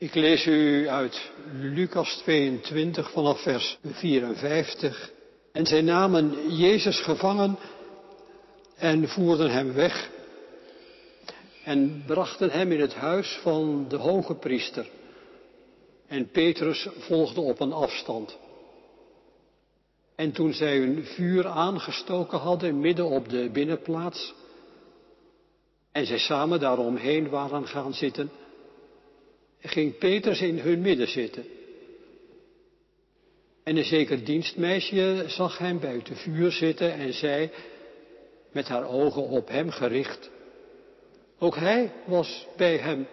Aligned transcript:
Ik 0.00 0.14
lees 0.14 0.46
u 0.46 0.88
uit 0.88 1.30
Lucas 1.52 2.16
22 2.16 3.10
vanaf 3.10 3.42
vers 3.42 3.78
54. 3.82 5.10
En 5.52 5.66
zij 5.66 5.80
namen 5.80 6.56
Jezus 6.56 7.00
gevangen 7.00 7.58
en 8.76 9.08
voerden 9.08 9.50
hem 9.50 9.72
weg 9.72 10.10
en 11.64 12.02
brachten 12.06 12.50
hem 12.50 12.72
in 12.72 12.80
het 12.80 12.94
huis 12.94 13.38
van 13.42 13.88
de 13.88 13.96
hoge 13.96 14.34
priester. 14.34 14.88
En 16.06 16.30
Petrus 16.30 16.88
volgde 16.98 17.40
op 17.40 17.60
een 17.60 17.72
afstand. 17.72 18.38
En 20.14 20.32
toen 20.32 20.52
zij 20.52 20.78
hun 20.78 21.04
vuur 21.04 21.46
aangestoken 21.46 22.38
hadden 22.38 22.80
midden 22.80 23.06
op 23.06 23.28
de 23.28 23.50
binnenplaats, 23.52 24.34
en 25.92 26.06
zij 26.06 26.18
samen 26.18 26.60
daaromheen 26.60 27.28
waren 27.28 27.66
gaan 27.66 27.94
zitten, 27.94 28.30
ging 29.60 29.98
Petrus 29.98 30.40
in 30.40 30.58
hun 30.58 30.80
midden 30.80 31.08
zitten. 31.08 31.44
En 33.62 33.76
een 33.76 33.84
zeker 33.84 34.24
dienstmeisje 34.24 35.24
zag 35.26 35.58
hem 35.58 35.80
het 35.80 36.10
vuur 36.14 36.50
zitten 36.50 36.92
en 36.92 37.12
zei, 37.12 37.50
met 38.52 38.68
haar 38.68 38.88
ogen 38.88 39.22
op 39.22 39.48
hem 39.48 39.70
gericht, 39.70 40.30
ook 41.38 41.56
hij 41.56 41.92
was 42.04 42.46
bij 42.56 42.76
hem. 42.76 43.06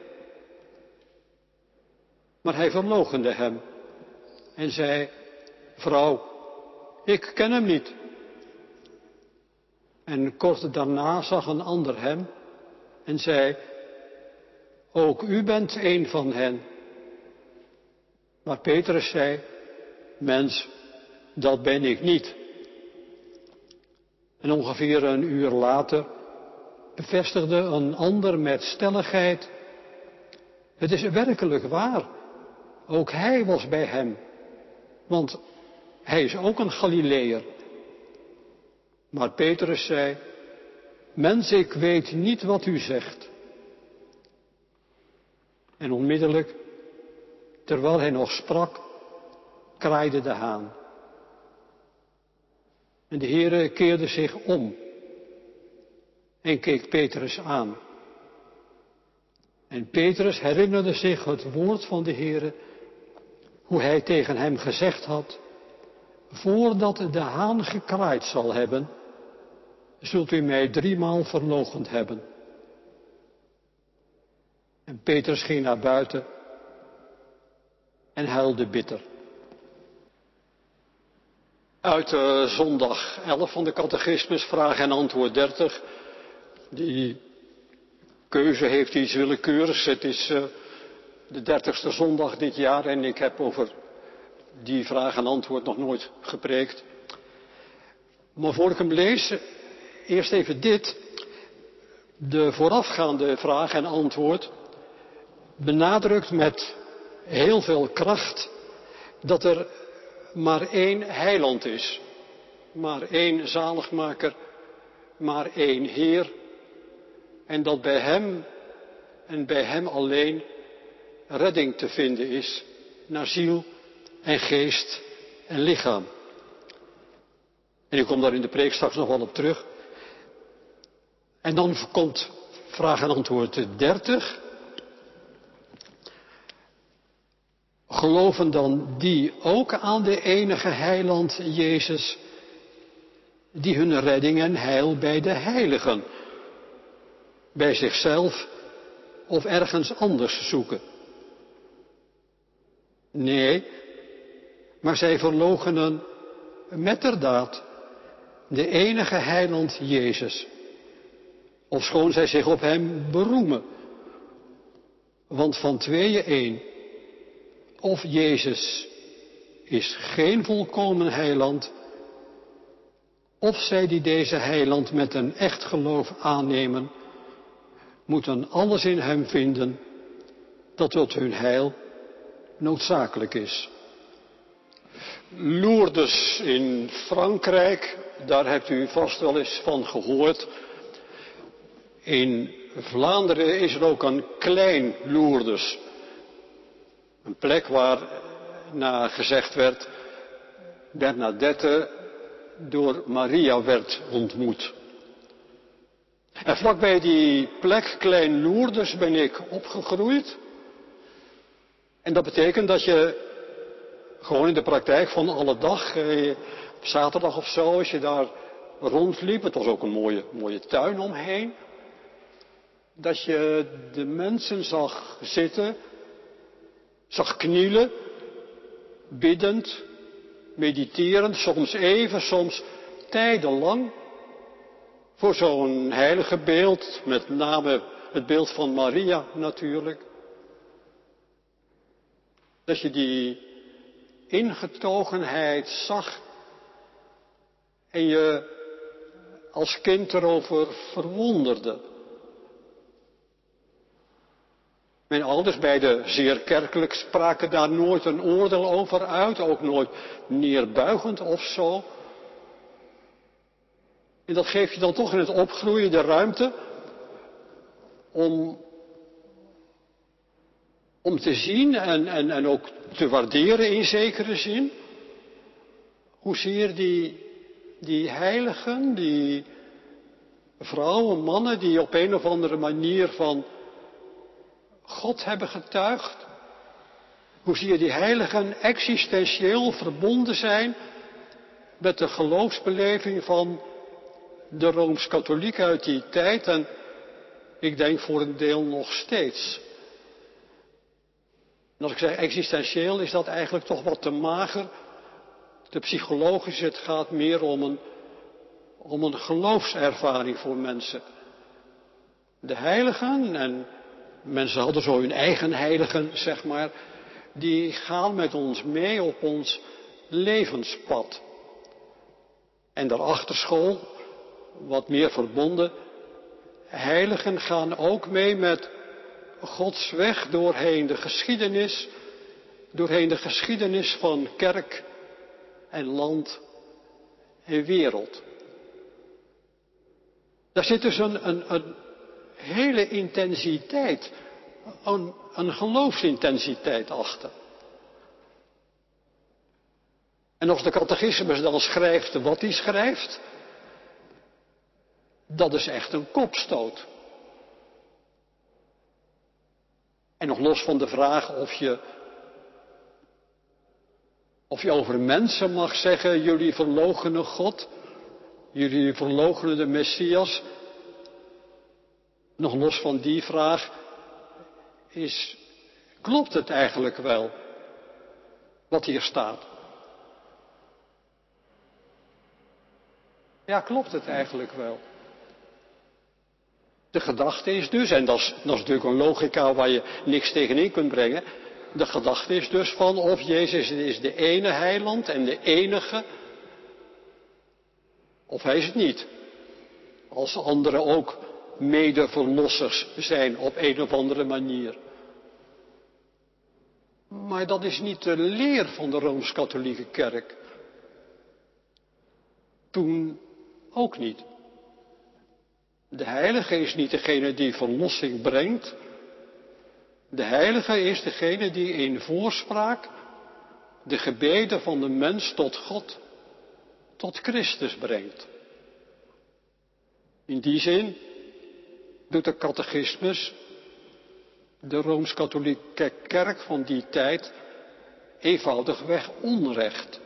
Maar 2.42 2.56
hij 2.56 2.72
verloochende 2.72 3.34
hem 3.34 3.62
en 4.56 4.72
zei, 4.72 5.10
vrouw, 5.76 6.22
ik 7.06 7.32
ken 7.34 7.52
hem 7.52 7.66
niet. 7.66 7.94
En 10.04 10.38
kort 10.38 10.74
daarna 10.74 11.22
zag 11.22 11.46
een 11.46 11.62
ander 11.62 12.02
hem 12.02 12.28
en 13.04 13.20
zei, 13.20 13.58
ook 14.98 15.22
u 15.22 15.44
bent 15.44 15.76
een 15.76 16.08
van 16.08 16.34
hen. 16.34 16.62
Maar 18.44 18.60
Petrus 18.60 19.10
zei, 19.10 19.40
mens, 20.18 20.70
dat 21.34 21.62
ben 21.62 21.84
ik 21.84 22.02
niet. 22.02 22.36
En 24.42 24.52
ongeveer 24.52 25.04
een 25.04 25.24
uur 25.24 25.50
later 25.50 26.06
bevestigde 26.96 27.56
een 27.56 27.96
ander 27.96 28.40
met 28.40 28.62
stelligheid, 28.62 29.50
het 30.78 30.92
is 30.92 31.02
werkelijk 31.02 31.64
waar, 31.64 32.06
ook 32.88 33.12
hij 33.12 33.46
was 33.46 33.68
bij 33.68 33.86
hem, 33.86 34.18
want 35.08 35.40
hij 36.04 36.24
is 36.24 36.36
ook 36.36 36.60
een 36.60 36.72
Galileër. 36.72 37.44
Maar 39.10 39.32
Petrus 39.32 39.86
zei, 39.86 40.18
mens, 41.14 41.52
ik 41.52 41.74
weet 41.74 42.12
niet 42.12 42.44
wat 42.44 42.66
u 42.66 42.78
zegt. 42.78 43.30
En 45.78 45.92
onmiddellijk, 45.92 46.56
terwijl 47.66 48.00
hij 48.00 48.10
nog 48.10 48.32
sprak, 48.32 48.82
kraaide 49.78 50.22
de 50.22 50.30
haan. 50.30 50.74
En 53.08 53.20
de 53.20 53.28
Heere 53.28 53.70
keerde 53.70 54.08
zich 54.08 54.36
om 54.36 54.76
en 56.42 56.60
keek 56.60 56.90
Petrus 56.90 57.40
aan. 57.40 57.76
En 59.68 59.90
Petrus 59.90 60.40
herinnerde 60.40 60.94
zich 60.94 61.24
het 61.24 61.54
woord 61.54 61.86
van 61.86 62.04
de 62.04 62.14
Heere, 62.14 62.54
hoe 63.64 63.82
hij 63.82 64.02
tegen 64.02 64.38
hem 64.38 64.58
gezegd 64.58 65.06
had, 65.06 65.40
voordat 66.32 67.08
de 67.12 67.20
haan 67.20 67.64
gekraaid 67.64 68.24
zal 68.24 68.54
hebben, 68.54 68.90
zult 70.00 70.32
u 70.32 70.42
mij 70.42 70.68
driemaal 70.70 71.24
verlogend 71.24 71.90
hebben. 71.90 72.22
En 74.88 75.00
Petrus 75.04 75.44
ging 75.44 75.64
naar 75.64 75.80
buiten 75.80 76.26
en 78.14 78.26
huilde 78.26 78.68
bitter. 78.68 79.02
Uit 81.82 82.12
uh, 82.12 82.46
zondag 82.46 83.20
11 83.26 83.52
van 83.52 83.64
de 83.64 83.74
catechismus, 83.74 84.44
vraag 84.44 84.80
en 84.80 84.92
antwoord 84.92 85.34
30. 85.34 85.82
Die 86.70 87.22
keuze 88.30 88.66
heeft 88.66 88.96
iets 88.96 89.14
willekeurigs. 89.14 89.86
Het 89.86 90.04
is 90.04 90.30
uh, 90.30 90.44
de 91.28 91.42
dertigste 91.42 91.92
zondag 91.92 92.38
dit 92.38 92.56
jaar 92.56 92.86
en 92.86 93.04
ik 93.04 93.18
heb 93.18 93.40
over 93.40 93.72
die 94.64 94.86
vraag 94.86 95.18
en 95.18 95.28
antwoord 95.28 95.64
nog 95.64 95.78
nooit 95.78 96.12
gepreekt. 96.22 96.84
Maar 98.34 98.54
voor 98.54 98.72
ik 98.72 98.78
hem 98.78 98.92
lees, 98.92 99.34
eerst 100.06 100.32
even 100.32 100.62
dit. 100.62 100.96
De 102.18 102.52
voorafgaande 102.52 103.38
vraag 103.38 103.74
en 103.74 103.86
antwoord 103.86 104.52
benadrukt 105.58 106.32
met 106.32 106.76
heel 107.24 107.62
veel 107.62 107.88
kracht 107.88 108.50
dat 109.22 109.44
er 109.44 109.68
maar 110.34 110.62
één 110.62 111.02
heiland 111.02 111.66
is, 111.66 112.00
maar 112.72 113.02
één 113.02 113.48
zaligmaker, 113.48 114.36
maar 115.18 115.50
één 115.56 115.84
Heer 115.84 116.32
en 117.46 117.64
dat 117.64 117.82
bij 117.82 118.00
Hem 118.00 118.46
en 119.28 119.46
bij 119.46 119.64
Hem 119.64 119.88
alleen 119.88 120.44
redding 121.28 121.78
te 121.78 121.90
vinden 121.90 122.28
is 122.28 122.64
naar 123.06 123.28
ziel 123.28 123.64
en 124.22 124.40
geest 124.40 125.02
en 125.48 125.60
lichaam. 125.60 126.08
En 127.90 127.98
ik 127.98 128.06
kom 128.06 128.22
daar 128.22 128.34
in 128.34 128.42
de 128.42 128.48
preek 128.48 128.74
straks 128.74 128.96
nog 128.96 129.08
wel 129.08 129.22
op 129.22 129.34
terug. 129.34 129.66
En 131.42 131.56
dan 131.56 131.76
komt 131.92 132.30
vraag 132.68 133.02
en 133.02 133.10
antwoord 133.10 133.68
30. 133.78 134.46
Geloven 137.90 138.52
dan 138.52 138.96
die 138.98 139.34
ook 139.42 139.74
aan 139.74 140.04
de 140.04 140.22
enige 140.22 140.68
heiland 140.68 141.40
Jezus, 141.44 142.18
die 143.52 143.76
hun 143.76 144.00
redding 144.00 144.40
en 144.42 144.56
heil 144.56 144.98
bij 144.98 145.22
de 145.22 145.30
heiligen, 145.30 146.04
bij 147.54 147.76
zichzelf 147.76 148.48
of 149.28 149.46
ergens 149.46 149.96
anders 149.96 150.50
zoeken? 150.50 150.80
Nee, 153.12 153.64
maar 154.82 154.98
zij 154.98 155.20
verloochenen 155.20 156.04
metterdaad 156.70 157.64
de 158.48 158.68
enige 158.68 159.16
heiland 159.16 159.78
Jezus. 159.82 160.48
Ofschoon 161.68 162.12
zij 162.12 162.28
zich 162.28 162.48
op 162.48 162.62
hem 162.62 163.12
beroemen. 163.12 163.64
Want 165.28 165.58
van 165.58 165.78
tweeën 165.78 166.24
één. 166.24 166.62
Of 167.80 168.04
Jezus 168.04 168.88
is 169.64 169.96
geen 170.00 170.44
volkomen 170.44 171.12
heiland. 171.12 171.72
Of 173.40 173.56
zij 173.56 173.88
die 173.88 174.02
deze 174.02 174.36
heiland 174.36 174.92
met 174.92 175.14
een 175.14 175.36
echt 175.36 175.64
geloof 175.64 176.14
aannemen, 176.20 176.92
moeten 178.06 178.50
alles 178.50 178.86
in 178.86 179.00
hem 179.00 179.26
vinden 179.26 179.80
dat 180.76 180.92
tot 180.92 181.14
hun 181.14 181.34
heil 181.34 181.74
noodzakelijk 182.58 183.34
is. 183.34 183.70
Lourdes 185.36 186.42
in 186.44 186.90
Frankrijk, 186.90 187.98
daar 188.26 188.46
hebt 188.46 188.70
u 188.70 188.88
vast 188.88 189.20
wel 189.20 189.38
eens 189.38 189.62
van 189.64 189.86
gehoord. 189.86 190.48
In 192.04 192.54
Vlaanderen 192.76 193.60
is 193.60 193.76
er 193.76 193.84
ook 193.84 194.04
een 194.04 194.24
klein 194.40 194.96
Lourdes. 195.06 195.78
Een 197.28 197.36
plek 197.36 197.68
waar 197.68 198.00
naar 198.72 199.10
gezegd 199.10 199.56
werd, 199.56 199.88
Bernadette 200.92 201.90
door 202.58 203.04
Maria 203.06 203.64
werd 203.64 204.02
ontmoet. 204.12 204.74
En 206.44 206.58
vlakbij 206.58 207.00
die 207.00 207.50
plek 207.60 207.96
Klein 208.00 208.42
Lourdes 208.42 208.98
ben 208.98 209.16
ik 209.16 209.42
opgegroeid. 209.50 210.38
En 212.02 212.14
dat 212.14 212.24
betekent 212.24 212.68
dat 212.68 212.84
je 212.84 213.26
gewoon 214.22 214.48
in 214.48 214.54
de 214.54 214.62
praktijk 214.62 215.10
van 215.10 215.30
alle 215.30 215.58
dag, 215.58 215.96
eh, 215.96 216.30
op 216.76 216.86
zaterdag 216.86 217.38
of 217.38 217.48
zo, 217.48 217.78
als 217.78 217.92
je 217.92 218.00
daar 218.00 218.26
rondliep, 218.80 219.44
het 219.44 219.54
was 219.54 219.66
ook 219.66 219.84
een 219.84 219.90
mooie, 219.90 220.24
mooie 220.32 220.60
tuin 220.60 221.00
omheen, 221.00 221.54
dat 222.94 223.24
je 223.24 223.66
de 223.94 224.06
mensen 224.06 224.64
zag 224.64 225.18
zitten, 225.22 225.76
zag 227.08 227.38
knielen, 227.38 227.92
biddend, 229.10 229.84
mediterend, 230.56 231.36
soms 231.36 231.74
even, 231.74 232.22
soms 232.22 232.64
tijdenlang, 233.10 233.92
voor 235.16 235.36
zo'n 235.36 235.92
heilige 235.92 236.38
beeld, 236.38 237.02
met 237.06 237.30
name 237.30 237.82
het 238.12 238.26
beeld 238.26 238.50
van 238.52 238.74
Maria 238.74 239.26
natuurlijk. 239.34 240.02
Dat 242.66 242.80
je 242.80 242.90
die 242.90 243.40
ingetogenheid 244.28 245.68
zag 245.68 246.20
en 247.90 248.08
je 248.08 248.56
als 249.52 249.82
kind 249.82 250.14
erover 250.14 250.68
verwonderde. 250.74 251.80
Mijn 255.08 255.24
ouders, 255.24 255.58
bij 255.58 255.80
de 255.80 256.02
zeer 256.06 256.40
kerkelijk, 256.40 256.94
spraken 256.94 257.50
daar 257.50 257.70
nooit 257.70 258.06
een 258.06 258.22
oordeel 258.22 258.72
over 258.72 259.06
uit, 259.06 259.40
ook 259.40 259.62
nooit 259.62 259.90
neerbuigend 260.28 261.22
of 261.22 261.42
zo. 261.42 261.84
En 264.26 264.34
dat 264.34 264.46
geeft 264.46 264.74
je 264.74 264.80
dan 264.80 264.94
toch 264.94 265.14
in 265.14 265.20
het 265.20 265.30
opgroeien 265.30 265.92
de 265.92 266.02
ruimte 266.02 266.52
om, 268.12 268.62
om 271.02 271.20
te 271.20 271.34
zien 271.34 271.76
en, 271.76 272.08
en, 272.08 272.32
en 272.32 272.48
ook 272.48 272.70
te 272.94 273.10
waarderen 273.10 273.72
in 273.72 273.86
zekere 273.86 274.36
zin. 274.36 274.72
Hoezeer 276.20 276.76
die, 276.76 277.26
die 277.80 278.10
heiligen, 278.10 278.96
die 278.96 279.46
vrouwen, 280.60 281.24
mannen 281.24 281.60
die 281.60 281.82
op 281.82 281.94
een 281.94 282.16
of 282.16 282.26
andere 282.26 282.58
manier 282.58 283.08
van 283.08 283.46
God 284.88 285.26
hebben 285.26 285.48
getuigd. 285.48 286.16
Hoezeer 287.42 287.78
die 287.78 287.92
heiligen 287.92 288.62
existentieel 288.62 289.72
verbonden 289.72 290.36
zijn 290.36 290.76
met 291.78 291.98
de 291.98 292.08
geloofsbeleving 292.08 293.24
van 293.24 293.62
de 294.50 294.72
Rooms-Katholieken 294.72 295.66
uit 295.66 295.84
die 295.84 296.10
tijd 296.10 296.48
en 296.48 296.68
ik 297.60 297.78
denk 297.78 298.00
voor 298.00 298.22
een 298.22 298.38
deel 298.38 298.62
nog 298.62 298.94
steeds. 298.94 299.60
En 301.78 301.84
als 301.84 301.92
ik 301.92 301.98
zeg 301.98 302.16
existentieel 302.16 303.00
is 303.00 303.12
dat 303.12 303.28
eigenlijk 303.28 303.66
toch 303.66 303.84
wat 303.84 304.02
te 304.02 304.10
mager. 304.10 304.68
De 305.70 305.80
psychologische, 305.80 306.66
het 306.66 306.78
gaat 306.78 307.12
meer 307.12 307.42
om 307.42 307.64
een, 307.64 307.80
om 308.78 309.04
een 309.04 309.18
geloofservaring 309.18 310.38
voor 310.38 310.56
mensen. 310.56 311.02
De 312.40 312.56
heiligen, 312.56 313.36
en 313.36 313.68
mensen 314.28 314.62
hadden 314.62 314.82
zo 314.82 315.00
hun 315.00 315.12
eigen 315.12 315.54
heiligen, 315.54 316.10
zeg 316.14 316.44
maar, 316.44 316.72
die 317.34 317.72
gaan 317.72 318.16
met 318.16 318.34
ons 318.34 318.64
mee 318.64 319.04
op 319.04 319.24
ons 319.24 319.62
levenspad. 320.08 321.22
En 322.74 322.88
daarachter 322.88 323.36
school, 323.36 323.80
wat 324.68 324.88
meer 324.88 325.10
verbonden, 325.10 325.72
heiligen 326.66 327.40
gaan 327.40 327.78
ook 327.78 328.08
mee 328.08 328.36
met 328.36 328.70
Gods 329.40 329.92
weg 329.92 330.28
doorheen 330.30 330.88
de 330.88 330.98
geschiedenis, 330.98 331.88
doorheen 332.72 333.10
de 333.10 333.18
geschiedenis 333.18 333.98
van 334.00 334.28
kerk 334.38 334.84
en 335.70 335.86
land 335.86 336.40
en 337.46 337.64
wereld. 337.64 338.22
Daar 340.54 340.64
zit 340.64 340.82
dus 340.82 340.98
een, 340.98 341.28
een, 341.28 341.54
een 341.54 341.76
hele 342.38 342.88
intensiteit, 342.88 344.12
een, 344.84 345.14
een 345.34 345.54
geloofsintensiteit 345.54 346.92
achter. 346.92 347.30
En 350.38 350.50
als 350.50 350.64
de 350.64 350.72
catechismus 350.72 351.42
dan 351.42 351.60
schrijft 351.60 352.14
wat 352.14 352.42
hij 352.42 352.52
schrijft, 352.52 353.20
dat 355.28 355.54
is 355.54 355.68
echt 355.68 355.94
een 355.94 356.12
kopstoot. 356.12 356.86
En 360.18 360.28
nog 360.28 360.40
los 360.40 360.64
van 360.64 360.78
de 360.78 360.88
vraag 360.88 361.36
of 361.36 361.54
je, 361.54 361.80
of 364.48 364.62
je 364.62 364.72
over 364.72 365.00
mensen 365.00 365.54
mag 365.54 365.76
zeggen, 365.76 366.22
jullie 366.22 366.54
verloochenen 366.54 367.26
God, 367.26 367.68
jullie 368.52 368.94
verloochenen 368.94 369.58
de 369.58 369.66
Messias. 369.66 370.42
Nog 372.38 372.56
los 372.56 372.80
van 372.82 372.98
die 372.98 373.24
vraag 373.24 373.72
is, 374.90 375.38
klopt 376.02 376.34
het 376.34 376.50
eigenlijk 376.50 376.98
wel 376.98 377.32
wat 378.68 378.86
hier 378.86 379.02
staat? 379.02 379.46
Ja, 383.46 383.62
klopt 383.62 383.92
het 383.92 384.08
eigenlijk 384.08 384.52
wel? 384.52 384.80
De 386.92 387.00
gedachte 387.00 387.52
is 387.52 387.70
dus, 387.70 387.92
en 387.92 388.06
dat 388.06 388.18
is, 388.18 388.34
dat 388.44 388.54
is 388.54 388.60
natuurlijk 388.60 388.86
een 388.86 388.98
logica 388.98 389.54
waar 389.54 389.70
je 389.70 389.84
niks 390.06 390.32
tegenin 390.32 390.72
kunt 390.72 390.90
brengen. 390.90 391.24
De 391.74 391.86
gedachte 391.86 392.36
is 392.36 392.50
dus 392.50 392.74
van 392.74 392.98
of 392.98 393.22
Jezus 393.22 393.72
is 393.72 394.00
de 394.00 394.16
ene 394.16 394.50
heiland 394.50 395.10
en 395.10 395.26
de 395.26 395.40
enige, 395.42 396.04
of 398.26 398.44
hij 398.44 398.58
is 398.58 398.66
het 398.66 398.76
niet. 398.76 399.08
Als 400.10 400.38
anderen 400.38 400.86
ook 400.86 401.18
medeverlossers 401.60 402.88
zijn 402.98 403.38
op 403.38 403.54
een 403.56 403.82
of 403.82 403.94
andere 403.94 404.24
manier. 404.24 404.78
Maar 407.08 407.48
dat 407.48 407.64
is 407.64 407.80
niet 407.80 408.04
de 408.04 408.18
leer 408.18 408.66
van 408.66 408.90
de 408.90 409.00
Rooms-Katholieke 409.00 409.86
Kerk. 409.86 410.36
Toen 412.72 413.20
ook 413.72 413.98
niet. 413.98 414.24
De 415.90 416.04
heilige 416.04 416.60
is 416.60 416.76
niet 416.76 416.92
degene 416.92 417.34
die 417.34 417.54
verlossing 417.54 418.22
brengt. 418.22 418.76
De 420.10 420.24
heilige 420.24 420.82
is 420.82 421.02
degene 421.02 421.52
die 421.52 421.74
in 421.74 422.00
voorspraak 422.00 422.90
de 423.84 423.98
gebeden 423.98 424.62
van 424.62 424.82
de 424.82 424.90
mens 424.90 425.34
tot 425.34 425.56
God, 425.56 426.00
tot 426.96 427.18
Christus 427.18 427.76
brengt. 427.76 428.28
In 430.26 430.40
die 430.40 430.60
zin 430.60 430.96
doet 432.10 432.26
de 432.26 432.38
catechismus 432.38 433.34
de 434.60 434.78
Rooms-Katholieke 434.78 435.92
kerk 436.08 436.40
van 436.40 436.64
die 436.64 436.86
tijd 436.90 437.32
eenvoudigweg 438.20 439.10
onrecht. 439.22 440.00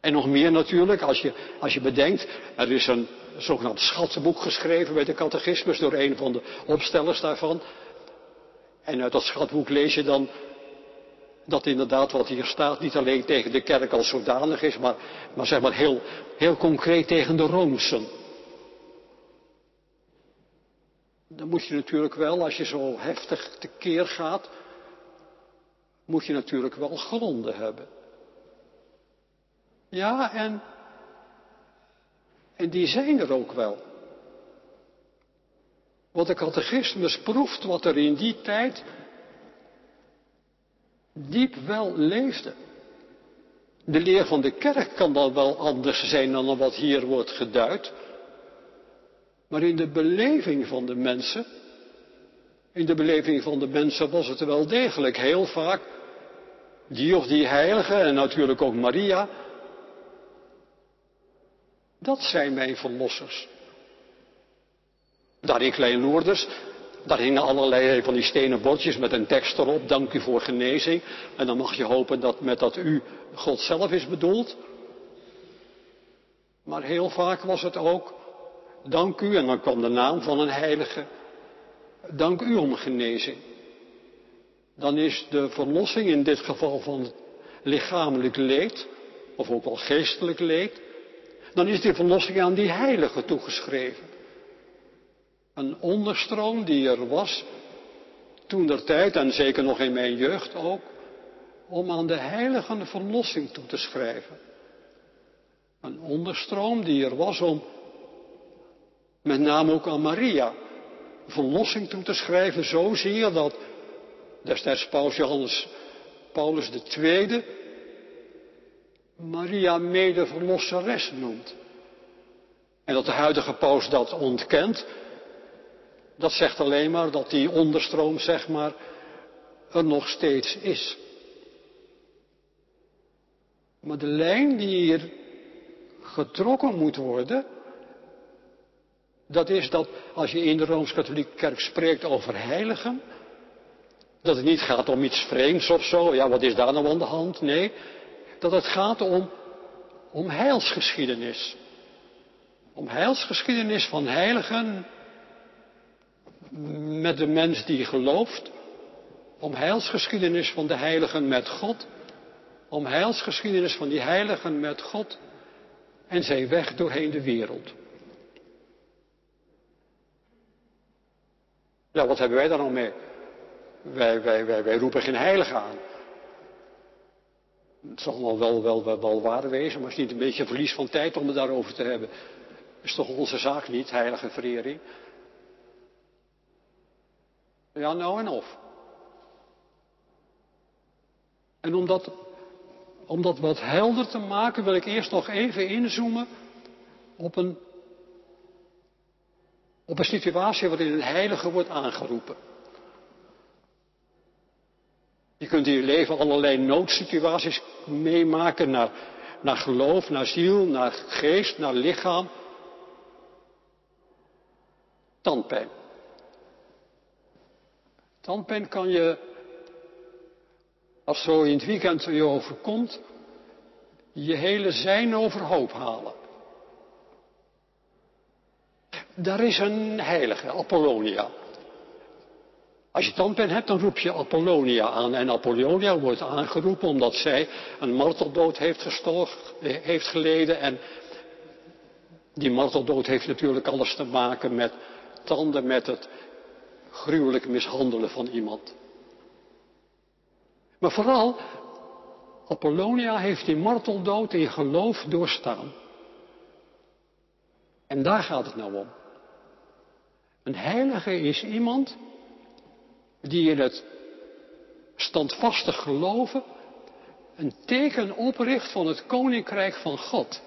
En 0.00 0.12
nog 0.12 0.26
meer 0.26 0.52
natuurlijk, 0.52 1.02
als 1.02 1.20
je, 1.20 1.32
als 1.60 1.74
je 1.74 1.80
bedenkt, 1.80 2.26
er 2.56 2.72
is 2.72 2.86
een 2.86 3.06
zogenaamd 3.36 3.80
schatboek 3.80 4.38
geschreven 4.38 4.94
bij 4.94 5.04
de 5.04 5.14
catechismus 5.14 5.78
door 5.78 5.92
een 5.92 6.16
van 6.16 6.32
de 6.32 6.40
opstellers 6.66 7.20
daarvan. 7.20 7.60
En 8.82 9.02
uit 9.02 9.12
dat 9.12 9.22
schatboek 9.22 9.68
lees 9.68 9.94
je 9.94 10.02
dan 10.02 10.28
dat 11.44 11.66
inderdaad 11.66 12.12
wat 12.12 12.28
hier 12.28 12.44
staat 12.44 12.80
niet 12.80 12.96
alleen 12.96 13.24
tegen 13.24 13.52
de 13.52 13.60
kerk 13.60 13.92
als 13.92 14.08
zodanig 14.08 14.62
is, 14.62 14.78
maar, 14.78 14.94
maar 15.34 15.46
zeg 15.46 15.60
maar 15.60 15.72
heel, 15.72 16.00
heel 16.36 16.56
concreet 16.56 17.08
tegen 17.08 17.36
de 17.36 17.42
Roomsen. 17.42 18.06
Dan 21.28 21.48
moet 21.48 21.66
je 21.66 21.74
natuurlijk 21.74 22.14
wel, 22.14 22.42
als 22.42 22.56
je 22.56 22.64
zo 22.64 22.98
heftig 22.98 23.56
tekeer 23.58 24.06
gaat, 24.06 24.50
moet 26.04 26.26
je 26.26 26.32
natuurlijk 26.32 26.74
wel 26.74 26.96
gronden 26.96 27.56
hebben. 27.56 27.88
Ja, 29.88 30.32
en, 30.32 30.62
en 32.56 32.70
die 32.70 32.86
zijn 32.86 33.20
er 33.20 33.32
ook 33.32 33.52
wel. 33.52 33.82
Want 36.10 36.26
de 36.26 36.34
catechismus 36.34 37.18
proeft 37.18 37.64
wat 37.64 37.84
er 37.84 37.96
in 37.96 38.14
die 38.14 38.40
tijd 38.40 38.84
diep 41.12 41.54
wel 41.54 41.96
leefde. 41.96 42.52
De 43.84 44.00
leer 44.00 44.26
van 44.26 44.40
de 44.40 44.50
kerk 44.50 44.94
kan 44.94 45.12
dan 45.12 45.34
wel 45.34 45.58
anders 45.58 46.08
zijn 46.08 46.32
dan 46.32 46.58
wat 46.58 46.74
hier 46.74 47.06
wordt 47.06 47.30
geduid. 47.30 47.92
Maar 49.48 49.62
in 49.62 49.76
de 49.76 49.88
beleving 49.88 50.66
van 50.66 50.86
de 50.86 50.94
mensen, 50.94 51.46
in 52.72 52.86
de 52.86 52.94
beleving 52.94 53.42
van 53.42 53.58
de 53.58 53.66
mensen 53.66 54.10
was 54.10 54.26
het 54.26 54.40
wel 54.40 54.66
degelijk 54.66 55.16
heel 55.16 55.44
vaak 55.44 55.80
die 56.86 57.16
of 57.16 57.26
die 57.26 57.46
heilige 57.46 57.94
en 57.94 58.14
natuurlijk 58.14 58.62
ook 58.62 58.74
Maria 58.74 59.28
dat 61.98 62.22
zijn 62.22 62.54
mijn 62.54 62.76
verlossers. 62.76 63.48
Daar 65.40 65.62
in 65.62 65.72
Klein 65.72 66.00
daar 67.04 67.18
hingen 67.18 67.42
allerlei 67.42 68.02
van 68.02 68.14
die 68.14 68.22
stenen 68.22 68.62
bordjes 68.62 68.96
met 68.96 69.12
een 69.12 69.26
tekst 69.26 69.58
erop, 69.58 69.88
dank 69.88 70.12
u 70.12 70.20
voor 70.20 70.40
genezing. 70.40 71.02
En 71.36 71.46
dan 71.46 71.56
mag 71.56 71.74
je 71.74 71.84
hopen 71.84 72.20
dat 72.20 72.40
met 72.40 72.58
dat 72.58 72.76
u 72.76 73.02
God 73.34 73.60
zelf 73.60 73.90
is 73.90 74.08
bedoeld. 74.08 74.56
Maar 76.62 76.82
heel 76.82 77.10
vaak 77.10 77.40
was 77.40 77.62
het 77.62 77.76
ook, 77.76 78.14
dank 78.88 79.20
u, 79.20 79.36
en 79.36 79.46
dan 79.46 79.60
kwam 79.60 79.80
de 79.80 79.88
naam 79.88 80.22
van 80.22 80.40
een 80.40 80.48
heilige, 80.48 81.04
dank 82.10 82.40
u 82.40 82.56
om 82.56 82.74
genezing. 82.74 83.36
Dan 84.74 84.98
is 84.98 85.26
de 85.30 85.48
verlossing 85.48 86.08
in 86.08 86.22
dit 86.22 86.38
geval 86.38 86.78
van 86.78 87.12
lichamelijk 87.62 88.36
leed, 88.36 88.86
of 89.36 89.50
ook 89.50 89.64
wel 89.64 89.76
geestelijk 89.76 90.38
leed, 90.38 90.80
dan 91.54 91.66
is 91.66 91.80
die 91.80 91.94
verlossing 91.94 92.40
aan 92.40 92.54
die 92.54 92.70
heilige 92.70 93.24
toegeschreven. 93.24 94.04
Een 95.54 95.76
onderstroom 95.80 96.64
die 96.64 96.88
er 96.88 97.08
was 97.08 97.44
toen 98.46 98.66
der 98.66 98.84
tijd, 98.84 99.16
en 99.16 99.32
zeker 99.32 99.64
nog 99.64 99.80
in 99.80 99.92
mijn 99.92 100.16
jeugd 100.16 100.54
ook, 100.54 100.80
om 101.68 101.90
aan 101.90 102.06
de 102.06 102.16
heiligen 102.16 102.86
verlossing 102.86 103.50
toe 103.50 103.66
te 103.66 103.76
schrijven. 103.76 104.38
Een 105.80 106.00
onderstroom 106.00 106.84
die 106.84 107.04
er 107.04 107.16
was 107.16 107.40
om, 107.40 107.62
met 109.26 109.40
name 109.40 109.72
ook 109.72 109.86
aan 109.86 110.00
Maria, 110.00 110.54
verlossing 111.26 111.88
toe 111.88 112.02
te 112.02 112.14
schrijven, 112.14 112.64
zozeer 112.64 113.32
dat 113.32 113.54
destijds 114.42 114.88
Paus 114.88 115.16
Johannes 115.16 115.68
Paulus 116.32 116.70
II 116.96 117.44
Maria 119.16 119.78
mede-verlosseres 119.78 121.12
noemt. 121.12 121.54
En 122.84 122.94
dat 122.94 123.04
de 123.04 123.12
huidige 123.12 123.52
paus 123.52 123.88
dat 123.88 124.12
ontkent, 124.12 124.86
dat 126.16 126.32
zegt 126.32 126.60
alleen 126.60 126.90
maar 126.90 127.10
dat 127.10 127.30
die 127.30 127.50
onderstroom, 127.50 128.18
zeg 128.18 128.48
maar, 128.48 128.72
er 129.72 129.84
nog 129.84 130.08
steeds 130.08 130.56
is. 130.56 130.96
Maar 133.80 133.98
de 133.98 134.06
lijn 134.06 134.56
die 134.56 134.68
hier 134.68 135.10
getrokken 136.02 136.74
moet 136.74 136.96
worden, 136.96 137.46
dat 139.26 139.50
is 139.50 139.70
dat 139.70 139.88
als 140.14 140.30
je 140.30 140.44
in 140.44 140.56
de 140.56 140.64
Rooms-Katholieke 140.64 141.34
Kerk 141.36 141.60
spreekt 141.60 142.04
over 142.04 142.36
heiligen, 142.36 143.00
dat 144.22 144.36
het 144.36 144.44
niet 144.44 144.60
gaat 144.60 144.88
om 144.88 145.02
iets 145.02 145.20
vreemds 145.20 145.70
of 145.70 145.84
zo, 145.84 146.14
ja 146.14 146.28
wat 146.28 146.42
is 146.42 146.54
daar 146.54 146.72
nou 146.72 146.88
aan 146.88 146.98
de 146.98 147.04
hand? 147.04 147.40
Nee, 147.40 147.72
dat 148.38 148.52
het 148.52 148.64
gaat 148.64 149.00
om, 149.00 149.30
om 150.10 150.28
heilsgeschiedenis. 150.28 151.56
Om 152.74 152.88
heilsgeschiedenis 152.88 153.86
van 153.86 154.06
heiligen 154.06 154.86
met 157.00 157.16
de 157.16 157.26
mens 157.26 157.64
die 157.64 157.84
gelooft. 157.84 158.50
Om 159.38 159.54
heilsgeschiedenis 159.54 160.50
van 160.50 160.66
de 160.66 160.74
heiligen 160.74 161.28
met 161.28 161.48
God. 161.48 161.86
Om 162.68 162.86
heilsgeschiedenis 162.86 163.74
van 163.74 163.88
die 163.88 164.00
heiligen 164.00 164.60
met 164.60 164.82
God 164.82 165.18
en 166.08 166.22
zijn 166.22 166.48
weg 166.48 166.74
doorheen 166.74 167.10
de 167.10 167.22
wereld. 167.22 167.72
Ja, 171.96 172.06
wat 172.06 172.18
hebben 172.18 172.38
wij 172.38 172.48
daar 172.48 172.58
nou 172.58 172.70
mee? 172.70 172.92
Wij, 173.82 174.76
roepen 174.78 175.02
geen 175.02 175.16
heilige 175.16 175.54
aan. 175.54 175.76
Het 177.88 178.00
zal 178.00 178.38
wel, 178.38 178.62
wel, 178.62 179.00
wel, 179.00 179.22
waar 179.22 179.50
wezen, 179.50 179.80
maar 179.80 179.90
het 179.90 179.98
is 179.98 180.04
niet 180.04 180.12
een 180.12 180.18
beetje 180.18 180.46
verlies 180.46 180.74
van 180.74 180.88
tijd 180.88 181.16
om 181.16 181.26
het 181.26 181.36
daarover 181.36 181.74
te 181.74 181.82
hebben. 181.82 182.08
Is 182.82 182.94
toch 182.94 183.08
onze 183.08 183.38
zaak 183.38 183.68
niet, 183.68 183.90
heilige 183.90 184.30
verering? 184.30 184.80
Ja, 187.72 187.92
nou 187.92 188.20
en 188.20 188.28
of. 188.28 188.56
En 191.60 191.74
om 193.06 193.22
dat 193.22 193.38
wat 193.38 193.60
helder 193.60 194.08
te 194.08 194.18
maken, 194.18 194.64
wil 194.64 194.74
ik 194.74 194.84
eerst 194.84 195.10
nog 195.10 195.28
even 195.28 195.68
inzoomen 195.68 196.26
op 197.16 197.36
een, 197.36 197.58
op 199.86 199.98
een 199.98 200.04
situatie 200.04 200.68
waarin 200.68 200.92
een 200.92 201.02
heilige 201.02 201.50
wordt 201.50 201.68
aangeroepen. 201.68 202.36
Je 205.36 205.46
kunt 205.46 205.66
in 205.66 205.72
je 205.72 205.82
leven 205.82 206.18
allerlei 206.18 206.56
noodsituaties 206.56 207.62
meemaken 207.84 208.70
naar, 208.70 208.90
naar 209.40 209.56
geloof, 209.56 210.08
naar 210.08 210.26
ziel, 210.26 210.64
naar 210.64 210.92
geest, 210.92 211.58
naar 211.58 211.74
lichaam. 211.74 212.28
Tandpijn. 215.20 215.68
Tandpijn 218.20 218.68
kan 218.68 218.88
je, 218.88 219.18
als 221.04 221.22
zo 221.22 221.42
in 221.42 221.52
het 221.52 221.64
weekend 221.66 222.04
je 222.04 222.22
overkomt, 222.22 223.00
je 224.12 224.34
hele 224.34 224.70
zijn 224.70 225.16
overhoop 225.16 225.72
halen. 225.72 226.12
Daar 229.18 229.40
is 229.40 229.58
een 229.58 230.00
heilige, 230.00 230.50
Apollonia. 230.50 231.28
Als 232.90 233.06
je 233.06 233.12
tandpijn 233.12 233.50
hebt, 233.50 233.66
dan 233.66 233.78
roep 233.78 233.98
je 233.98 234.12
Apollonia 234.12 234.88
aan. 234.88 235.14
En 235.14 235.30
Apollonia 235.30 235.98
wordt 235.98 236.20
aangeroepen 236.20 236.88
omdat 236.88 237.14
zij 237.14 237.48
een 237.80 237.94
marteldood 237.94 238.58
heeft, 238.58 238.86
heeft 239.60 240.06
geleden. 240.06 240.60
En 240.60 240.78
die 242.34 242.50
marteldood 242.50 243.06
heeft 243.06 243.26
natuurlijk 243.26 243.66
alles 243.66 243.94
te 243.94 244.04
maken 244.04 244.54
met 244.54 244.72
tanden, 245.24 245.66
met 245.66 245.86
het 245.86 246.08
gruwelijk 246.90 247.48
mishandelen 247.48 248.10
van 248.10 248.26
iemand. 248.26 248.74
Maar 250.78 250.90
vooral, 250.90 251.36
Apollonia 252.48 253.18
heeft 253.18 253.46
die 253.46 253.56
marteldood 253.56 254.32
in 254.32 254.48
geloof 254.48 255.04
doorstaan. 255.08 255.72
En 257.86 258.02
daar 258.02 258.22
gaat 258.22 258.46
het 258.46 258.56
nou 258.56 258.74
om. 258.74 258.86
Een 260.46 260.56
heilige 260.56 261.20
is 261.20 261.44
iemand 261.44 261.96
die 263.20 263.50
in 263.50 263.58
het 263.58 263.84
standvastig 264.96 265.82
geloven 265.82 266.42
een 267.36 267.52
teken 267.64 268.16
opricht 268.16 268.72
van 268.72 268.86
het 268.86 269.06
koninkrijk 269.06 269.74
van 269.74 269.98
God. 269.98 270.42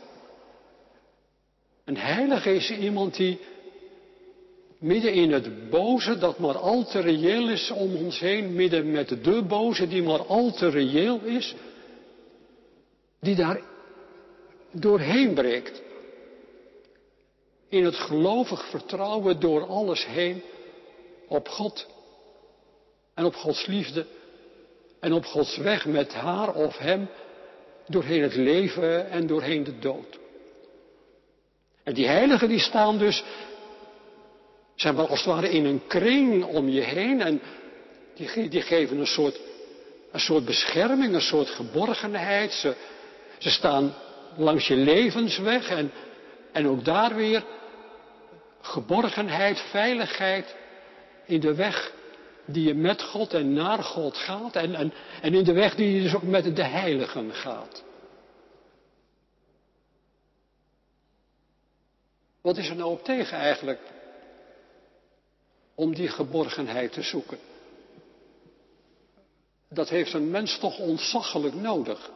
Een 1.85 1.97
heilige 1.97 2.53
is 2.53 2.69
iemand 2.69 3.15
die 3.15 3.39
midden 4.77 5.13
in 5.13 5.31
het 5.31 5.69
boze 5.69 6.17
dat 6.17 6.39
maar 6.39 6.57
al 6.57 6.83
te 6.85 6.99
reëel 6.99 7.49
is 7.49 7.71
om 7.71 7.95
ons 7.95 8.19
heen, 8.19 8.53
midden 8.53 8.91
met 8.91 9.09
de 9.09 9.43
boze 9.47 9.87
die 9.87 10.03
maar 10.03 10.25
al 10.25 10.51
te 10.51 10.69
reëel 10.69 11.19
is, 11.21 11.55
die 13.19 13.35
daar 13.35 13.61
doorheen 14.71 15.33
breekt. 15.33 15.81
In 17.69 17.85
het 17.85 17.95
gelovig 17.95 18.69
vertrouwen 18.69 19.39
door 19.39 19.67
alles 19.67 20.05
heen 20.05 20.43
op 21.27 21.47
God 21.47 21.87
en 23.13 23.25
op 23.25 23.35
Gods 23.35 23.65
liefde 23.65 24.05
en 24.99 25.13
op 25.13 25.25
Gods 25.25 25.57
weg 25.57 25.85
met 25.85 26.13
haar 26.13 26.53
of 26.53 26.77
hem 26.77 27.09
doorheen 27.87 28.21
het 28.21 28.35
leven 28.35 29.09
en 29.09 29.27
doorheen 29.27 29.63
de 29.63 29.79
dood. 29.79 30.19
En 31.83 31.93
die 31.93 32.07
heiligen 32.07 32.49
die 32.49 32.59
staan 32.59 32.97
dus, 32.97 33.23
zeg 34.75 34.93
maar 34.93 35.07
als 35.07 35.23
het 35.23 35.33
ware 35.33 35.49
in 35.49 35.65
een 35.65 35.87
kring 35.87 36.45
om 36.45 36.69
je 36.69 36.81
heen 36.81 37.21
en 37.21 37.41
die, 38.15 38.49
die 38.49 38.61
geven 38.61 38.97
een 38.97 39.07
soort, 39.07 39.39
een 40.11 40.19
soort 40.19 40.45
bescherming, 40.45 41.13
een 41.13 41.21
soort 41.21 41.49
geborgenheid. 41.49 42.51
Ze, 42.51 42.75
ze 43.37 43.49
staan 43.49 43.93
langs 44.37 44.67
je 44.67 44.75
levensweg 44.75 45.69
en, 45.69 45.91
en 46.51 46.67
ook 46.67 46.85
daar 46.85 47.15
weer 47.15 47.43
geborgenheid, 48.61 49.59
veiligheid 49.59 50.55
in 51.25 51.39
de 51.39 51.55
weg 51.55 51.93
die 52.45 52.67
je 52.67 52.73
met 52.73 53.01
God 53.01 53.33
en 53.33 53.53
naar 53.53 53.83
God 53.83 54.17
gaat 54.17 54.55
en, 54.55 54.75
en, 54.75 54.93
en 55.21 55.33
in 55.33 55.43
de 55.43 55.53
weg 55.53 55.75
die 55.75 55.95
je 55.95 56.01
dus 56.01 56.15
ook 56.15 56.23
met 56.23 56.55
de 56.55 56.63
heiligen 56.63 57.33
gaat. 57.33 57.83
Wat 62.41 62.57
is 62.57 62.69
er 62.69 62.75
nou 62.75 62.91
op 62.91 63.03
tegen 63.03 63.37
eigenlijk 63.37 63.81
om 65.75 65.95
die 65.95 66.07
geborgenheid 66.07 66.91
te 66.93 67.01
zoeken? 67.01 67.37
Dat 69.69 69.89
heeft 69.89 70.13
een 70.13 70.31
mens 70.31 70.57
toch 70.57 70.79
ontzaglijk 70.79 71.53
nodig. 71.53 72.11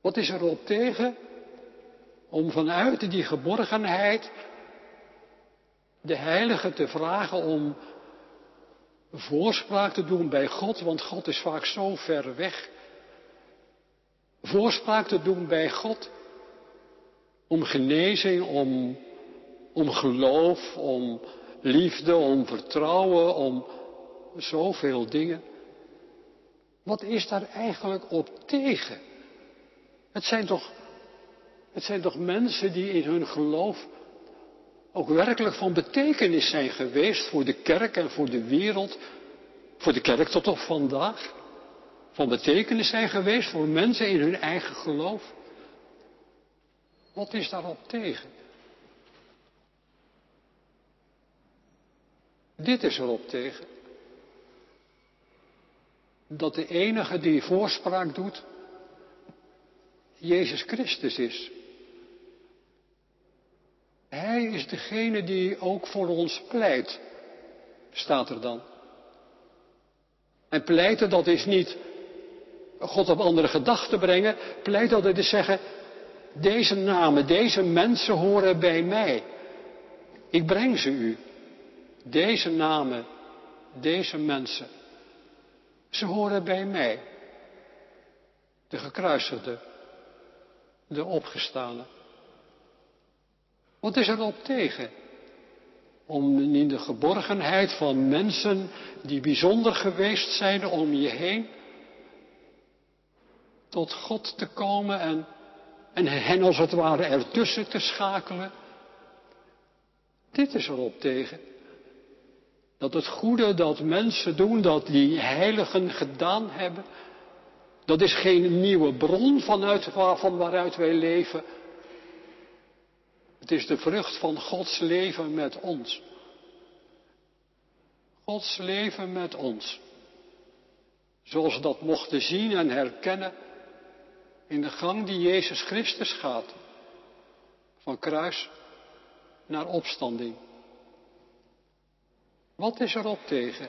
Wat 0.00 0.16
is 0.16 0.28
er 0.28 0.42
op 0.42 0.66
tegen 0.66 1.16
om 2.28 2.50
vanuit 2.50 3.10
die 3.10 3.22
geborgenheid 3.22 4.30
de 6.00 6.16
heilige 6.16 6.72
te 6.72 6.88
vragen 6.88 7.42
om 7.42 7.76
voorspraak 9.12 9.92
te 9.92 10.04
doen 10.04 10.28
bij 10.28 10.46
God, 10.46 10.80
want 10.80 11.02
God 11.02 11.26
is 11.26 11.38
vaak 11.38 11.64
zo 11.64 11.94
ver 11.96 12.36
weg. 12.36 12.68
Voorspraak 14.42 15.08
te 15.08 15.22
doen 15.22 15.46
bij 15.46 15.70
God 15.70 16.10
om 17.46 17.62
genezing, 17.62 18.42
om, 18.42 18.98
om 19.72 19.90
geloof, 19.90 20.76
om 20.76 21.20
liefde, 21.60 22.16
om 22.16 22.46
vertrouwen, 22.46 23.34
om 23.34 23.66
zoveel 24.36 25.06
dingen. 25.06 25.42
Wat 26.82 27.02
is 27.02 27.28
daar 27.28 27.48
eigenlijk 27.48 28.12
op 28.12 28.28
tegen? 28.46 28.98
Het 30.12 30.24
zijn 30.24 30.46
toch, 30.46 30.70
het 31.72 31.82
zijn 31.82 32.00
toch 32.00 32.18
mensen 32.18 32.72
die 32.72 32.90
in 32.90 33.02
hun 33.02 33.26
geloof 33.26 33.86
ook 34.92 35.08
werkelijk 35.08 35.54
van 35.54 35.72
betekenis 35.72 36.50
zijn 36.50 36.70
geweest 36.70 37.28
voor 37.28 37.44
de 37.44 37.52
kerk 37.52 37.96
en 37.96 38.10
voor 38.10 38.30
de 38.30 38.44
wereld, 38.44 38.98
voor 39.76 39.92
de 39.92 40.00
kerk 40.00 40.28
tot 40.28 40.46
op 40.46 40.58
vandaag, 40.58 41.34
van 42.12 42.28
betekenis 42.28 42.88
zijn 42.88 43.08
geweest 43.08 43.50
voor 43.50 43.66
mensen 43.66 44.08
in 44.08 44.20
hun 44.20 44.36
eigen 44.36 44.74
geloof. 44.74 45.32
Wat 47.12 47.34
is 47.34 47.48
daarop 47.48 47.88
tegen? 47.88 48.30
Dit 52.56 52.82
is 52.82 52.98
erop 52.98 53.28
tegen. 53.28 53.64
Dat 56.26 56.54
de 56.54 56.66
enige 56.66 57.18
die 57.18 57.42
voorspraak 57.42 58.14
doet, 58.14 58.42
Jezus 60.16 60.62
Christus 60.62 61.18
is. 61.18 61.50
Hij 64.08 64.44
is 64.44 64.66
degene 64.66 65.24
die 65.24 65.60
ook 65.60 65.86
voor 65.86 66.08
ons 66.08 66.42
pleit, 66.48 67.00
staat 67.92 68.30
er 68.30 68.40
dan. 68.40 68.60
En 70.48 70.64
pleiten, 70.64 71.10
dat 71.10 71.26
is 71.26 71.44
niet 71.44 71.76
God 72.78 73.08
op 73.08 73.20
andere 73.20 73.48
gedachten 73.48 73.98
brengen. 73.98 74.36
Pleiten, 74.62 75.02
dat 75.02 75.18
is 75.18 75.28
zeggen, 75.28 75.58
deze 76.32 76.74
namen, 76.74 77.26
deze 77.26 77.62
mensen 77.62 78.14
horen 78.14 78.60
bij 78.60 78.82
mij. 78.82 79.22
Ik 80.30 80.46
breng 80.46 80.78
ze 80.78 80.90
u. 80.90 81.16
Deze 82.04 82.50
namen, 82.50 83.06
deze 83.72 84.18
mensen. 84.18 84.66
Ze 85.90 86.04
horen 86.04 86.44
bij 86.44 86.64
mij. 86.64 87.00
De 88.68 88.78
gekruisigde, 88.78 89.58
de 90.86 91.04
opgestane. 91.04 91.82
Wat 93.80 93.96
is 93.96 94.08
er 94.08 94.20
op 94.20 94.44
tegen? 94.44 94.90
Om 96.06 96.54
in 96.54 96.68
de 96.68 96.78
geborgenheid 96.78 97.72
van 97.72 98.08
mensen 98.08 98.70
die 99.02 99.20
bijzonder 99.20 99.74
geweest 99.74 100.32
zijn 100.32 100.66
om 100.66 100.94
je 100.94 101.08
heen, 101.08 101.48
tot 103.68 103.92
God 103.92 104.38
te 104.38 104.46
komen 104.46 105.00
en, 105.00 105.26
en 105.94 106.06
hen 106.06 106.42
als 106.42 106.58
het 106.58 106.72
ware 106.72 107.04
ertussen 107.04 107.68
te 107.68 107.78
schakelen. 107.78 108.50
Dit 110.32 110.54
is 110.54 110.68
erop 110.68 111.00
tegen. 111.00 111.40
Dat 112.78 112.94
het 112.94 113.06
goede 113.06 113.54
dat 113.54 113.80
mensen 113.80 114.36
doen, 114.36 114.60
dat 114.62 114.86
die 114.86 115.18
heiligen 115.18 115.90
gedaan 115.90 116.50
hebben, 116.50 116.84
dat 117.84 118.00
is 118.00 118.14
geen 118.14 118.60
nieuwe 118.60 118.94
bron 118.94 119.40
vanuit, 119.40 119.88
van 119.94 120.36
waaruit 120.36 120.76
wij 120.76 120.94
leven. 120.94 121.42
Het 123.38 123.50
is 123.50 123.66
de 123.66 123.76
vrucht 123.76 124.18
van 124.18 124.40
Gods 124.40 124.78
leven 124.78 125.34
met 125.34 125.60
ons. 125.60 126.02
Gods 128.24 128.56
leven 128.56 129.12
met 129.12 129.34
ons. 129.34 129.80
Zoals 131.22 131.54
we 131.54 131.60
dat 131.60 131.80
mochten 131.80 132.20
zien 132.20 132.52
en 132.52 132.70
herkennen 132.70 133.32
in 134.46 134.60
de 134.60 134.70
gang 134.70 135.06
die 135.06 135.20
Jezus 135.20 135.62
Christus 135.62 136.12
gaat. 136.12 136.54
Van 137.78 137.98
kruis 137.98 138.48
naar 139.46 139.66
opstanding. 139.66 140.36
Wat 142.54 142.80
is 142.80 142.94
erop 142.94 143.18
tegen 143.26 143.68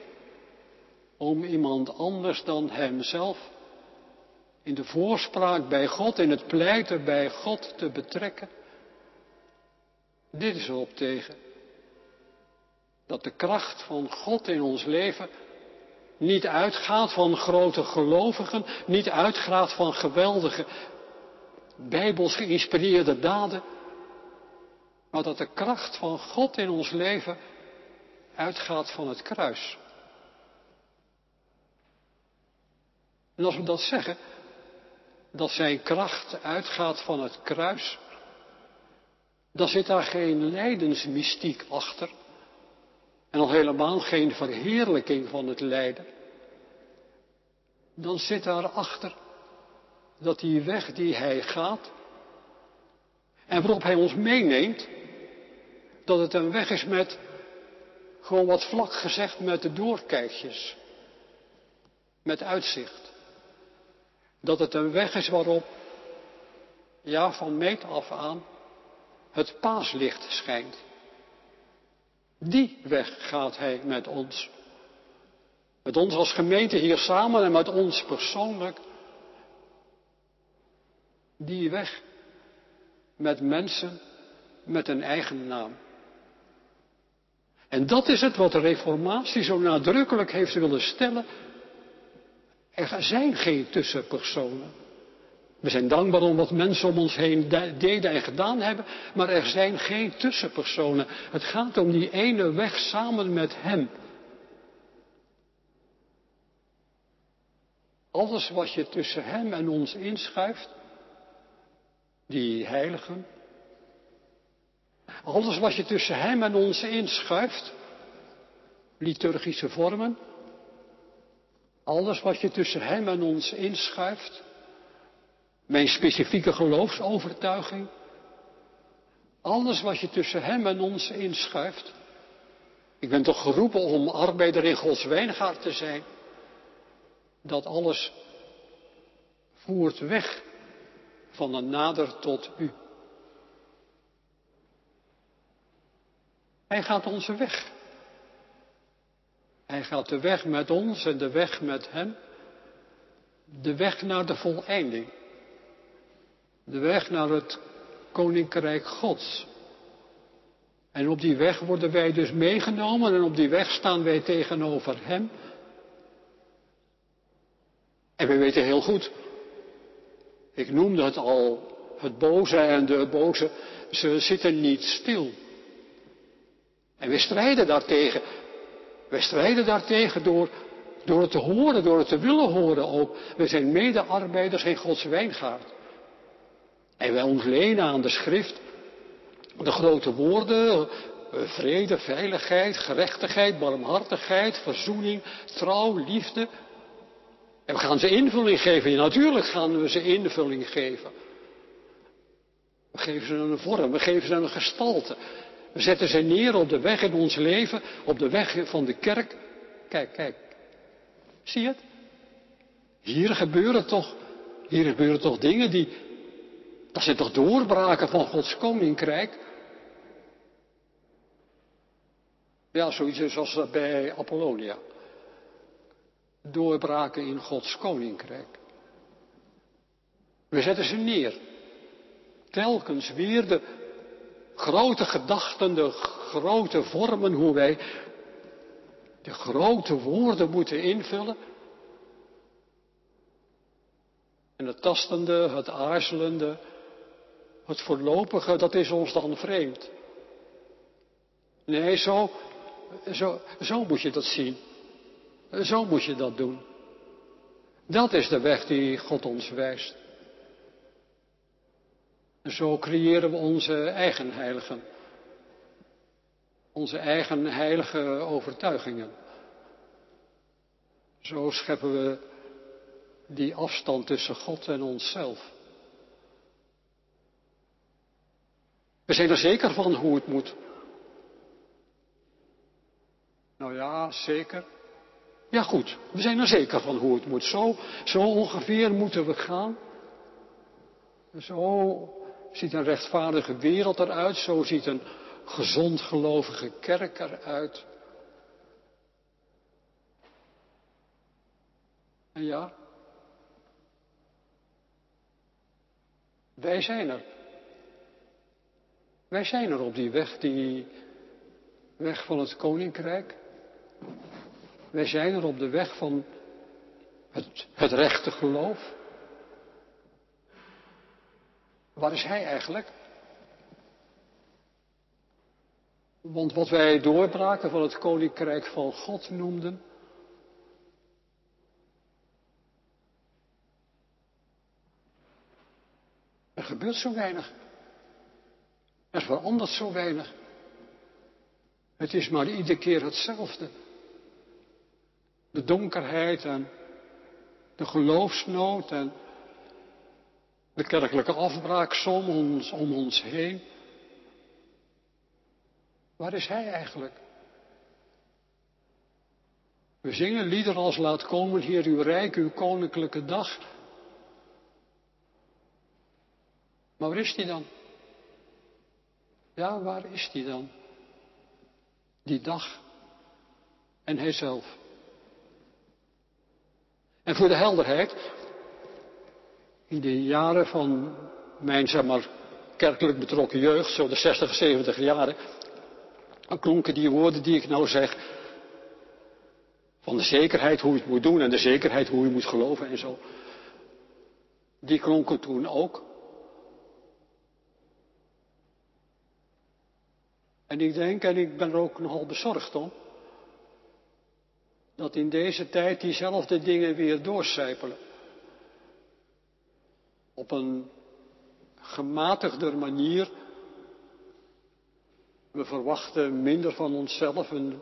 om 1.17 1.43
iemand 1.43 1.93
anders 1.93 2.43
dan 2.43 2.69
hemzelf 2.69 3.49
in 4.63 4.73
de 4.73 4.83
voorspraak 4.83 5.69
bij 5.69 5.87
God, 5.87 6.19
in 6.19 6.29
het 6.29 6.47
pleiten 6.47 7.05
bij 7.05 7.29
God 7.29 7.77
te 7.77 7.89
betrekken? 7.89 8.49
Dit 10.31 10.55
is 10.55 10.67
erop 10.67 10.95
tegen. 10.95 11.35
Dat 13.07 13.23
de 13.23 13.31
kracht 13.31 13.81
van 13.81 14.11
God 14.11 14.47
in 14.47 14.61
ons 14.61 14.83
leven 14.83 15.29
niet 16.17 16.47
uitgaat 16.47 17.13
van 17.13 17.37
grote 17.37 17.83
gelovigen, 17.83 18.65
niet 18.85 19.09
uitgaat 19.09 19.73
van 19.73 19.93
geweldige 19.93 20.65
bijbels 21.75 22.35
geïnspireerde 22.35 23.19
daden, 23.19 23.63
maar 25.11 25.23
dat 25.23 25.37
de 25.37 25.53
kracht 25.53 25.97
van 25.97 26.19
God 26.19 26.57
in 26.57 26.69
ons 26.69 26.91
leven 26.91 27.37
uitgaat 28.35 28.91
van 28.91 29.07
het 29.07 29.21
kruis. 29.21 29.77
En 33.35 33.45
als 33.45 33.55
we 33.55 33.63
dat 33.63 33.81
zeggen, 33.81 34.17
dat 35.31 35.49
zijn 35.49 35.83
kracht 35.83 36.43
uitgaat 36.43 37.01
van 37.01 37.19
het 37.19 37.41
kruis, 37.41 37.97
dan 39.51 39.67
zit 39.67 39.85
daar 39.85 40.03
geen 40.03 40.51
lijdensmystiek 40.51 41.65
achter. 41.69 42.09
En 43.29 43.39
al 43.39 43.49
helemaal 43.49 43.99
geen 43.99 44.31
verheerlijking 44.31 45.29
van 45.29 45.47
het 45.47 45.59
lijden. 45.59 46.05
Dan 47.93 48.19
zit 48.19 48.43
daarachter 48.43 49.15
dat 50.17 50.39
die 50.39 50.61
weg 50.61 50.93
die 50.93 51.15
hij 51.15 51.41
gaat 51.41 51.91
en 53.49 53.61
waarop 53.61 53.83
hij 53.83 53.95
ons 53.95 54.13
meeneemt, 54.13 54.87
dat 56.05 56.19
het 56.19 56.33
een 56.33 56.51
weg 56.51 56.69
is 56.69 56.85
met, 56.85 57.17
gewoon 58.21 58.45
wat 58.45 58.65
vlak 58.65 58.93
gezegd, 58.93 59.39
met 59.39 59.61
de 59.61 59.73
doorkijkjes. 59.73 60.75
Met 62.23 62.43
uitzicht. 62.43 63.11
Dat 64.41 64.59
het 64.59 64.73
een 64.73 64.91
weg 64.91 65.15
is 65.15 65.27
waarop, 65.27 65.63
ja, 67.01 67.31
van 67.31 67.57
meet 67.57 67.83
af 67.83 68.11
aan, 68.11 68.43
het 69.31 69.55
paaslicht 69.59 70.25
schijnt. 70.29 70.77
Die 72.37 72.77
weg 72.83 73.29
gaat 73.29 73.57
hij 73.57 73.81
met 73.83 74.07
ons. 74.07 74.49
Met 75.83 75.97
ons 75.97 76.13
als 76.13 76.33
gemeente 76.33 76.77
hier 76.77 76.97
samen 76.97 77.43
en 77.43 77.51
met 77.51 77.67
ons 77.67 78.03
persoonlijk. 78.03 78.77
Die 81.37 81.69
weg 81.69 82.01
met 83.15 83.41
mensen 83.41 83.99
met 84.63 84.87
een 84.87 85.03
eigen 85.03 85.47
naam. 85.47 85.77
En 87.67 87.85
dat 87.85 88.07
is 88.07 88.21
het 88.21 88.35
wat 88.35 88.51
de 88.51 88.59
Reformatie 88.59 89.43
zo 89.43 89.59
nadrukkelijk 89.59 90.31
heeft 90.31 90.53
willen 90.53 90.81
stellen. 90.81 91.25
Er 92.73 93.03
zijn 93.03 93.35
geen 93.35 93.69
tussenpersonen. 93.69 94.71
We 95.59 95.69
zijn 95.69 95.87
dankbaar 95.87 96.21
om 96.21 96.35
wat 96.35 96.51
mensen 96.51 96.89
om 96.89 96.97
ons 96.97 97.15
heen 97.15 97.49
deden 97.77 98.11
en 98.11 98.21
gedaan 98.21 98.61
hebben, 98.61 98.85
maar 99.13 99.29
er 99.29 99.45
zijn 99.45 99.79
geen 99.79 100.15
tussenpersonen. 100.15 101.05
Het 101.31 101.43
gaat 101.43 101.77
om 101.77 101.91
die 101.91 102.11
ene 102.11 102.51
weg 102.51 102.77
samen 102.77 103.33
met 103.33 103.55
Hem. 103.61 103.89
Alles 108.11 108.49
wat 108.49 108.73
je 108.73 108.89
tussen 108.89 109.23
Hem 109.23 109.53
en 109.53 109.69
ons 109.69 109.93
inschuift, 109.93 110.69
die 112.27 112.65
heiligen, 112.65 113.25
alles 115.23 115.57
wat 115.59 115.75
je 115.75 115.85
tussen 115.85 116.19
Hem 116.19 116.43
en 116.43 116.55
ons 116.55 116.83
inschuift, 116.83 117.73
liturgische 118.97 119.69
vormen, 119.69 120.17
alles 121.83 122.21
wat 122.21 122.41
je 122.41 122.49
tussen 122.49 122.81
Hem 122.81 123.07
en 123.07 123.21
ons 123.21 123.53
inschuift, 123.53 124.43
mijn 125.69 125.87
specifieke 125.87 126.53
geloofsovertuiging. 126.53 127.87
Alles 129.41 129.81
wat 129.81 129.99
je 129.99 130.09
tussen 130.09 130.43
hem 130.43 130.67
en 130.67 130.79
ons 130.79 131.09
inschuift. 131.09 131.93
Ik 132.99 133.09
ben 133.09 133.23
toch 133.23 133.41
geroepen 133.41 133.81
om 133.81 134.07
arbeider 134.07 134.63
in 134.63 134.75
Gods 134.75 135.05
wijngaard 135.05 135.61
te 135.61 135.71
zijn. 135.71 136.03
Dat 137.41 137.65
alles 137.65 138.11
voert 139.53 139.99
weg 139.99 140.41
van 141.29 141.53
een 141.53 141.69
nader 141.69 142.19
tot 142.19 142.49
u. 142.57 142.71
Hij 146.67 146.83
gaat 146.83 147.05
onze 147.05 147.35
weg. 147.35 147.71
Hij 149.65 149.83
gaat 149.83 150.09
de 150.09 150.19
weg 150.19 150.45
met 150.45 150.69
ons 150.69 151.05
en 151.05 151.17
de 151.17 151.29
weg 151.29 151.61
met 151.61 151.91
hem. 151.91 152.15
De 153.61 153.75
weg 153.75 154.01
naar 154.01 154.25
de 154.25 154.35
voleinding. 154.35 155.17
De 156.71 156.79
weg 156.79 157.09
naar 157.09 157.29
het 157.29 157.59
koninkrijk 158.11 158.85
Gods. 158.85 159.47
En 160.91 161.09
op 161.09 161.21
die 161.21 161.35
weg 161.35 161.59
worden 161.59 161.91
wij 161.91 162.11
dus 162.11 162.31
meegenomen 162.31 163.13
en 163.13 163.21
op 163.21 163.35
die 163.35 163.49
weg 163.49 163.71
staan 163.71 164.03
wij 164.03 164.19
tegenover 164.19 164.95
Hem. 165.01 165.29
En 168.15 168.27
we 168.27 168.37
weten 168.37 168.63
heel 168.63 168.81
goed, 168.81 169.11
ik 170.53 170.71
noemde 170.71 171.03
het 171.03 171.17
al, 171.17 171.77
het 171.97 172.17
boze 172.17 172.57
en 172.57 172.85
de 172.85 173.07
boze, 173.11 173.49
ze 173.91 174.19
zitten 174.19 174.61
niet 174.61 174.83
stil. 174.83 175.29
En 176.97 177.09
we 177.09 177.17
strijden 177.17 177.67
daartegen. 177.67 178.21
We 179.09 179.21
strijden 179.21 179.65
daartegen 179.65 180.23
door, 180.23 180.49
door 181.05 181.21
het 181.21 181.31
te 181.31 181.37
horen, 181.37 181.83
door 181.83 181.97
het 181.97 182.07
te 182.07 182.19
willen 182.19 182.51
horen 182.51 182.87
ook. 182.87 183.15
We 183.37 183.47
zijn 183.47 183.71
medearbeiders 183.71 184.63
in 184.63 184.75
Gods 184.75 185.03
wijngaard. 185.03 185.77
En 186.99 187.13
wij 187.13 187.23
ontlenen 187.23 187.83
aan 187.83 188.01
de 188.01 188.09
schrift 188.09 188.61
de 189.57 189.71
grote 189.71 190.13
woorden, 190.13 190.89
eh, 191.31 191.41
vrede, 191.41 191.97
veiligheid, 191.97 192.77
gerechtigheid, 192.77 193.59
barmhartigheid, 193.59 194.57
verzoening, 194.57 195.21
trouw, 195.45 195.97
liefde. 195.97 196.47
En 197.65 197.75
we 197.75 197.81
gaan 197.81 197.99
ze 197.99 198.09
invulling 198.09 198.61
geven. 198.61 198.91
Ja, 198.91 198.97
natuurlijk 198.97 199.45
gaan 199.45 199.81
we 199.81 199.89
ze 199.89 200.03
invulling 200.03 200.69
geven. 200.69 201.11
We 202.91 202.97
geven 202.97 203.27
ze 203.27 203.33
een 203.33 203.57
vorm, 203.57 203.91
we 203.91 203.99
geven 203.99 204.27
ze 204.27 204.33
een 204.33 204.49
gestalte. 204.49 205.15
We 205.73 205.81
zetten 205.81 206.07
ze 206.07 206.17
neer 206.17 206.55
op 206.55 206.69
de 206.69 206.79
weg 206.79 207.01
in 207.01 207.13
ons 207.13 207.35
leven, 207.35 207.81
op 208.03 208.19
de 208.19 208.29
weg 208.29 208.57
van 208.63 208.85
de 208.85 208.93
kerk. 208.93 209.35
Kijk, 209.89 210.13
kijk. 210.13 210.35
Zie 211.43 211.61
je 211.61 211.67
het? 211.67 211.83
Hier 213.01 213.35
gebeuren 213.35 213.85
toch, 213.85 214.15
hier 214.67 214.85
gebeuren 214.85 215.19
toch 215.19 215.37
dingen 215.37 215.71
die, 215.71 215.87
dat 216.91 217.03
zijn 217.03 217.15
toch 217.15 217.31
doorbraken 217.31 218.09
van 218.09 218.25
Gods 218.25 218.57
koninkrijk? 218.57 219.37
Ja, 222.71 222.91
zoiets 222.91 223.37
als 223.37 223.69
bij 223.71 224.15
Apollonia. 224.15 224.77
Doorbraken 226.43 227.27
in 227.27 227.39
Gods 227.39 227.77
koninkrijk. 227.77 228.59
We 230.49 230.61
zetten 230.61 230.83
ze 230.85 230.95
neer. 230.95 231.33
Telkens 232.49 233.13
weer 233.13 233.47
de 233.47 233.61
grote 234.55 235.05
gedachten, 235.05 235.75
de 235.75 235.91
grote 235.91 236.83
vormen, 236.83 237.33
hoe 237.33 237.53
wij 237.53 237.77
de 239.21 239.33
grote 239.33 239.99
woorden 239.99 240.49
moeten 240.49 240.81
invullen. 240.81 241.37
En 244.55 244.65
het 244.65 244.81
tastende, 244.81 245.49
het 245.49 245.69
aarzelende, 245.69 246.57
het 247.69 247.81
voorlopige, 247.81 248.57
dat 248.57 248.75
is 248.75 248.91
ons 248.91 249.13
dan 249.13 249.37
vreemd. 249.37 249.89
Nee, 251.65 251.95
zo, 251.95 252.31
zo, 253.11 253.41
zo 253.61 253.85
moet 253.85 254.01
je 254.01 254.11
dat 254.11 254.23
zien. 254.23 254.57
Zo 255.51 255.85
moet 255.85 256.03
je 256.03 256.15
dat 256.15 256.37
doen. 256.37 256.59
Dat 257.85 258.13
is 258.13 258.27
de 258.27 258.39
weg 258.39 258.65
die 258.65 258.97
God 258.97 259.25
ons 259.25 259.49
wijst. 259.49 259.95
Zo 262.43 262.77
creëren 262.77 263.31
we 263.31 263.37
onze 263.37 263.83
eigen 263.83 264.31
heiligen. 264.31 264.83
Onze 266.71 266.97
eigen 266.97 267.45
heilige 267.45 267.99
overtuigingen. 268.07 269.11
Zo 271.21 271.49
scheppen 271.49 271.91
we 271.91 272.17
die 273.27 273.55
afstand 273.55 274.07
tussen 274.07 274.35
God 274.35 274.67
en 274.67 274.81
onszelf. 274.81 275.51
We 279.09 279.15
zijn 279.15 279.29
er 279.29 279.37
zeker 279.37 279.73
van 279.73 279.93
hoe 279.93 280.15
het 280.15 280.27
moet. 280.27 280.55
Nou 283.57 283.75
ja, 283.75 284.11
zeker. 284.11 284.65
Ja 285.49 285.61
goed, 285.61 285.97
we 286.11 286.21
zijn 286.21 286.39
er 286.39 286.47
zeker 286.47 286.81
van 286.81 286.97
hoe 286.97 287.15
het 287.15 287.25
moet. 287.25 287.43
Zo, 287.43 287.75
zo 288.03 288.19
ongeveer 288.19 288.91
moeten 288.91 289.25
we 289.25 289.33
gaan. 289.33 289.77
Zo 291.37 292.13
ziet 292.51 292.73
een 292.73 292.83
rechtvaardige 292.83 293.57
wereld 293.57 293.99
eruit. 293.99 294.35
Zo 294.35 294.63
ziet 294.63 294.85
een 294.85 295.01
gezond 295.45 296.01
gelovige 296.01 296.71
kerk 296.79 297.19
eruit. 297.19 297.85
En 302.31 302.43
ja, 302.43 302.73
wij 306.53 306.81
zijn 306.81 307.09
er. 307.09 307.37
Wij 309.29 309.43
zijn 309.43 309.71
er 309.71 309.79
op 309.79 309.95
die 309.95 310.11
weg, 310.11 310.37
die 310.37 310.87
weg 311.97 312.25
van 312.25 312.39
het 312.39 312.55
koninkrijk. 312.55 313.35
Wij 314.89 315.05
zijn 315.05 315.33
er 315.33 315.43
op 315.43 315.59
de 315.59 315.69
weg 315.69 315.97
van 315.97 316.25
het, 317.31 317.67
het 317.73 317.91
rechte 317.91 318.31
geloof. 318.31 318.93
Waar 321.93 322.13
is 322.13 322.23
hij 322.23 322.45
eigenlijk? 322.45 322.91
Want 326.21 326.53
wat 326.53 326.69
wij 326.69 326.99
doorbraken 326.99 327.69
van 327.69 327.81
het 327.81 327.97
koninkrijk 327.97 328.65
van 328.65 328.93
God 328.93 329.29
noemden. 329.29 329.81
Er 336.53 336.63
gebeurt 336.63 336.95
zo 336.95 337.13
weinig. 337.13 337.53
Er 339.11 339.21
verandert 339.21 339.69
zo 339.69 339.91
weinig. 339.91 340.33
Het 341.97 342.13
is 342.13 342.29
maar 342.29 342.47
iedere 342.47 342.77
keer 342.77 343.03
hetzelfde. 343.03 343.69
De 345.51 345.63
donkerheid 345.63 346.45
en 346.45 346.69
de 347.75 347.85
geloofsnood 347.85 348.91
en 348.91 349.13
de 350.73 350.83
kerkelijke 350.83 351.33
afbraak 351.33 352.03
om 352.05 352.29
ons, 352.29 352.71
om 352.71 352.93
ons 352.93 353.21
heen. 353.21 353.61
Waar 356.15 356.33
is 356.33 356.47
hij 356.47 356.71
eigenlijk? 356.71 357.13
We 360.01 360.11
zingen 360.11 360.45
liederen 360.45 360.81
als 360.81 360.97
laat 360.97 361.25
komen, 361.25 361.61
Heer, 361.61 361.85
uw 361.85 362.01
rijk, 362.01 362.35
uw 362.35 362.49
koninklijke 362.49 363.25
dag. 363.25 363.57
Maar 366.97 367.09
waar 367.09 367.17
is 367.17 367.35
die 367.35 367.45
dan? 367.45 367.65
Ja, 369.59 369.81
waar 369.81 370.05
is 370.11 370.29
die 370.31 370.45
dan? 370.45 370.69
Die 372.23 372.41
dag 372.41 372.79
en 374.03 374.17
hij 374.17 374.31
zelf. 374.31 374.77
En 377.23 377.35
voor 377.35 377.47
de 377.47 377.55
helderheid, 377.55 378.15
in 379.87 380.01
de 380.01 380.23
jaren 380.23 380.67
van 380.67 381.15
mijn, 381.57 381.87
zeg 381.87 382.03
maar, 382.03 382.27
kerkelijk 382.77 383.19
betrokken 383.19 383.59
jeugd, 383.59 383.91
zo 383.91 384.07
de 384.07 384.15
60, 384.15 384.53
70 384.53 384.97
jaren, 384.97 385.35
klonken 386.59 386.93
die 386.93 387.09
woorden 387.09 387.43
die 387.43 387.55
ik 387.55 387.67
nou 387.67 387.87
zeg, 387.87 388.17
van 390.01 390.17
de 390.17 390.23
zekerheid 390.23 390.81
hoe 390.81 390.93
je 390.93 390.99
het 390.99 391.09
moet 391.09 391.23
doen 391.23 391.41
en 391.41 391.49
de 391.49 391.57
zekerheid 391.57 392.07
hoe 392.07 392.25
je 392.25 392.31
moet 392.31 392.45
geloven 392.45 392.87
en 392.87 392.97
zo, 392.97 393.17
die 394.79 394.99
klonken 394.99 395.39
toen 395.39 395.67
ook. 395.67 396.08
En 400.69 400.81
ik 400.81 400.93
denk, 400.93 401.23
en 401.23 401.37
ik 401.37 401.57
ben 401.57 401.71
er 401.71 401.77
ook 401.77 401.99
nogal 401.99 402.25
bezorgd 402.25 402.75
om, 402.75 402.91
dat 404.95 405.15
in 405.15 405.29
deze 405.29 405.69
tijd 405.69 406.01
diezelfde 406.01 406.59
dingen 406.59 406.95
weer 406.95 407.23
doorcijpelen. 407.23 407.97
Op 410.33 410.51
een 410.51 410.89
gematigder 411.75 412.77
manier. 412.77 413.31
We 415.51 415.65
verwachten 415.65 416.41
minder 416.41 416.73
van 416.73 416.95
onszelf 416.95 417.51
en 417.51 417.81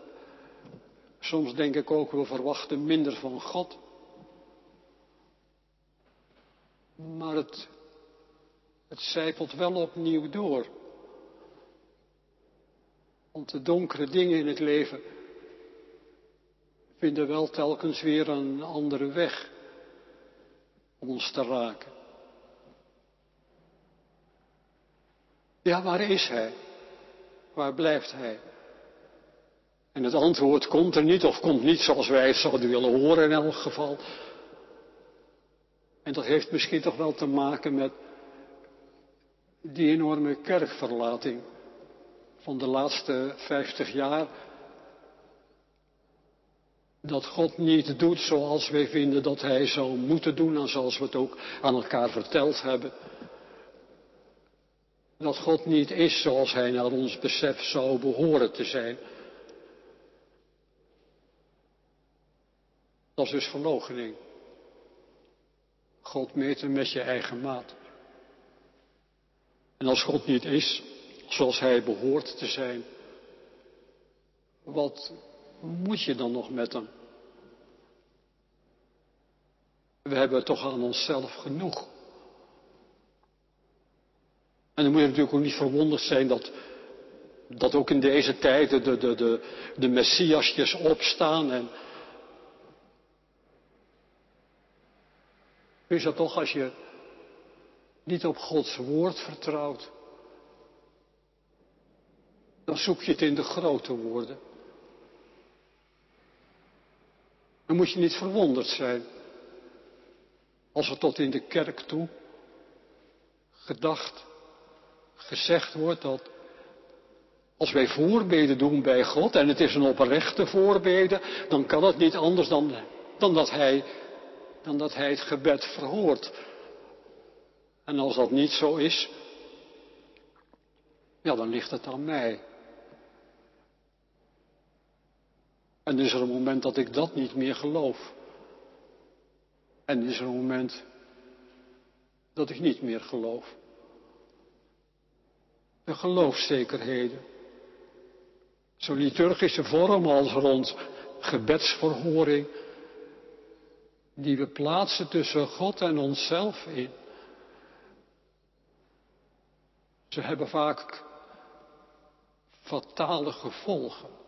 soms 1.20 1.54
denk 1.56 1.76
ik 1.76 1.92
ook, 1.92 2.12
we 2.12 2.26
verwachten 2.26 2.86
minder 2.86 3.16
van 3.16 3.42
God. 3.42 3.78
Maar 6.96 7.36
het, 7.36 7.68
het 8.88 9.00
zijpelt 9.00 9.54
wel 9.54 9.74
opnieuw 9.74 10.30
door. 10.30 10.66
Want 13.38 13.52
de 13.52 13.62
donkere 13.62 14.06
dingen 14.06 14.38
in 14.38 14.48
het 14.48 14.60
leven 14.60 15.00
vinden 16.98 17.28
wel 17.28 17.50
telkens 17.50 18.02
weer 18.02 18.30
een 18.30 18.64
andere 18.64 19.08
weg 19.12 19.50
om 21.00 21.10
ons 21.10 21.32
te 21.32 21.44
raken. 21.44 21.92
Ja, 25.62 25.84
waar 25.84 26.02
is 26.02 26.28
hij? 26.28 26.54
Waar 27.54 27.74
blijft 27.74 28.12
hij? 28.12 28.40
En 29.92 30.04
het 30.04 30.14
antwoord 30.14 30.68
komt 30.68 30.96
er 30.96 31.04
niet 31.04 31.24
of 31.24 31.40
komt 31.40 31.64
niet 31.64 31.80
zoals 31.80 32.08
wij 32.10 32.28
het 32.28 32.36
zouden 32.36 32.70
willen 32.70 33.00
horen 33.00 33.24
in 33.24 33.32
elk 33.32 33.54
geval. 33.54 33.98
En 36.04 36.14
dat 36.14 36.26
heeft 36.26 36.52
misschien 36.52 36.82
toch 36.82 36.98
wel 36.98 37.14
te 37.14 37.28
maken 37.28 37.76
met 37.76 37.92
die 39.62 39.92
enorme 39.92 40.36
kerkverlating 40.36 41.42
van 42.48 42.58
de 42.58 42.68
laatste 42.68 43.34
vijftig 43.36 43.92
jaar. 43.94 44.28
Dat 47.02 47.26
God 47.26 47.58
niet 47.58 48.00
doet 48.00 48.20
zoals 48.20 48.70
wij 48.70 48.88
vinden 48.88 49.24
dat 49.24 49.42
Hij 49.42 49.68
zou 49.68 49.96
moeten 49.98 50.36
doen 50.36 50.58
en 50.58 50.68
zoals 50.68 50.98
we 50.98 51.04
het 51.04 51.16
ook 51.16 51.38
aan 51.62 51.76
elkaar 51.76 52.10
verteld 52.10 52.62
hebben. 52.62 52.92
Dat 55.18 55.38
God 55.38 55.66
niet 55.66 55.92
is 55.92 56.22
zoals 56.22 56.54
Hij 56.54 56.72
naar 56.72 56.92
ons 56.92 57.20
besef 57.20 57.62
zou 57.62 58.00
behoren 58.00 58.52
te 58.52 58.64
zijn. 58.64 58.98
Dat 63.14 63.26
is 63.26 63.32
dus 63.32 63.48
verloochening. 63.48 64.16
God 66.02 66.36
meten 66.36 66.72
met 66.72 66.92
je 66.92 67.02
eigen 67.02 67.42
maat. 67.42 67.76
En 69.78 69.88
als 69.88 70.04
God 70.04 70.26
niet 70.26 70.46
is, 70.46 70.84
zoals 71.28 71.60
hij 71.60 71.84
behoort 71.84 72.38
te 72.38 72.46
zijn. 72.46 72.84
Wat 74.64 75.14
moet 75.62 76.02
je 76.02 76.16
dan 76.16 76.32
nog 76.32 76.50
met 76.50 76.74
hem? 76.74 76.90
We 80.02 80.16
hebben 80.16 80.46
toch 80.46 80.66
aan 80.66 80.84
onszelf 80.84 81.36
genoeg. 81.36 81.88
En 84.74 84.84
dan 84.84 84.92
moet 84.92 85.02
je 85.02 85.08
natuurlijk 85.08 85.34
ook 85.34 85.42
niet 85.42 85.54
verwonderd 85.54 86.02
zijn 86.02 86.28
dat, 86.28 86.52
dat 87.48 87.76
ook 87.76 87.90
in 87.90 88.00
deze 88.00 88.38
tijden 88.38 88.84
de, 88.84 88.98
de, 88.98 89.16
de, 89.16 89.42
de 89.76 89.88
messiasjes 89.88 90.74
opstaan 90.74 91.52
en. 91.52 91.70
Is 95.88 96.04
dat 96.04 96.16
toch 96.16 96.38
als 96.38 96.52
je 96.52 96.72
niet 98.04 98.26
op 98.26 98.38
Gods 98.38 98.76
woord 98.76 99.20
vertrouwt, 99.20 99.92
dan 102.68 102.78
zoek 102.78 103.02
je 103.02 103.12
het 103.12 103.22
in 103.22 103.36
de 103.36 103.44
grote 103.44 103.96
woorden. 103.96 104.40
Dan 107.66 107.76
moet 107.76 107.92
je 107.92 108.00
niet 108.00 108.14
verwonderd 108.14 108.68
zijn 108.68 109.04
als 110.72 110.90
er 110.90 110.98
tot 110.98 111.20
in 111.20 111.32
de 111.32 111.40
kerk 111.40 111.80
toe 111.80 112.08
gedacht, 113.52 114.26
gezegd 115.16 115.74
wordt 115.74 116.02
dat 116.02 116.30
als 117.58 117.72
wij 117.72 117.88
voorbeden 117.88 118.58
doen 118.58 118.82
bij 118.82 119.04
God 119.04 119.36
en 119.36 119.48
het 119.48 119.60
is 119.60 119.76
een 119.76 119.82
oprechte 119.82 120.48
voorbeden, 120.48 121.22
dan 121.50 121.66
kan 121.66 121.84
het 121.84 121.98
niet 121.98 122.16
anders 122.16 122.48
dan, 122.48 122.74
dan, 123.18 123.34
dat, 123.34 123.50
hij, 123.50 123.84
dan 124.62 124.78
dat 124.78 124.94
Hij 124.94 125.10
het 125.10 125.22
gebed 125.22 125.66
verhoort. 125.66 126.32
En 127.84 128.00
als 128.00 128.16
dat 128.16 128.32
niet 128.32 128.52
zo 128.52 128.76
is, 128.76 129.10
ja, 131.22 131.36
dan 131.36 131.50
ligt 131.50 131.72
het 131.72 131.88
aan 131.88 132.04
mij. 132.04 132.40
En 135.88 136.00
is 136.00 136.14
er 136.14 136.22
een 136.22 136.28
moment 136.28 136.62
dat 136.62 136.78
ik 136.78 136.94
dat 136.94 137.16
niet 137.16 137.36
meer 137.36 137.56
geloof. 137.56 138.14
En 139.86 140.04
is 140.04 140.20
er 140.20 140.26
een 140.26 140.36
moment 140.36 140.84
dat 142.34 142.50
ik 142.50 142.60
niet 142.60 142.82
meer 142.82 143.02
geloof. 143.02 143.56
De 145.84 145.96
geloofszekerheden. 145.96 147.20
Zo'n 148.78 148.98
liturgische 148.98 149.64
vorm 149.64 150.06
als 150.06 150.32
rond 150.32 150.76
gebedsverhoring, 151.20 152.48
die 154.14 154.38
we 154.38 154.48
plaatsen 154.48 155.08
tussen 155.08 155.48
God 155.48 155.82
en 155.82 155.98
onszelf 155.98 156.66
in. 156.66 156.90
Ze 160.08 160.22
hebben 160.22 160.48
vaak 160.48 161.04
fatale 162.62 163.32
gevolgen. 163.32 164.26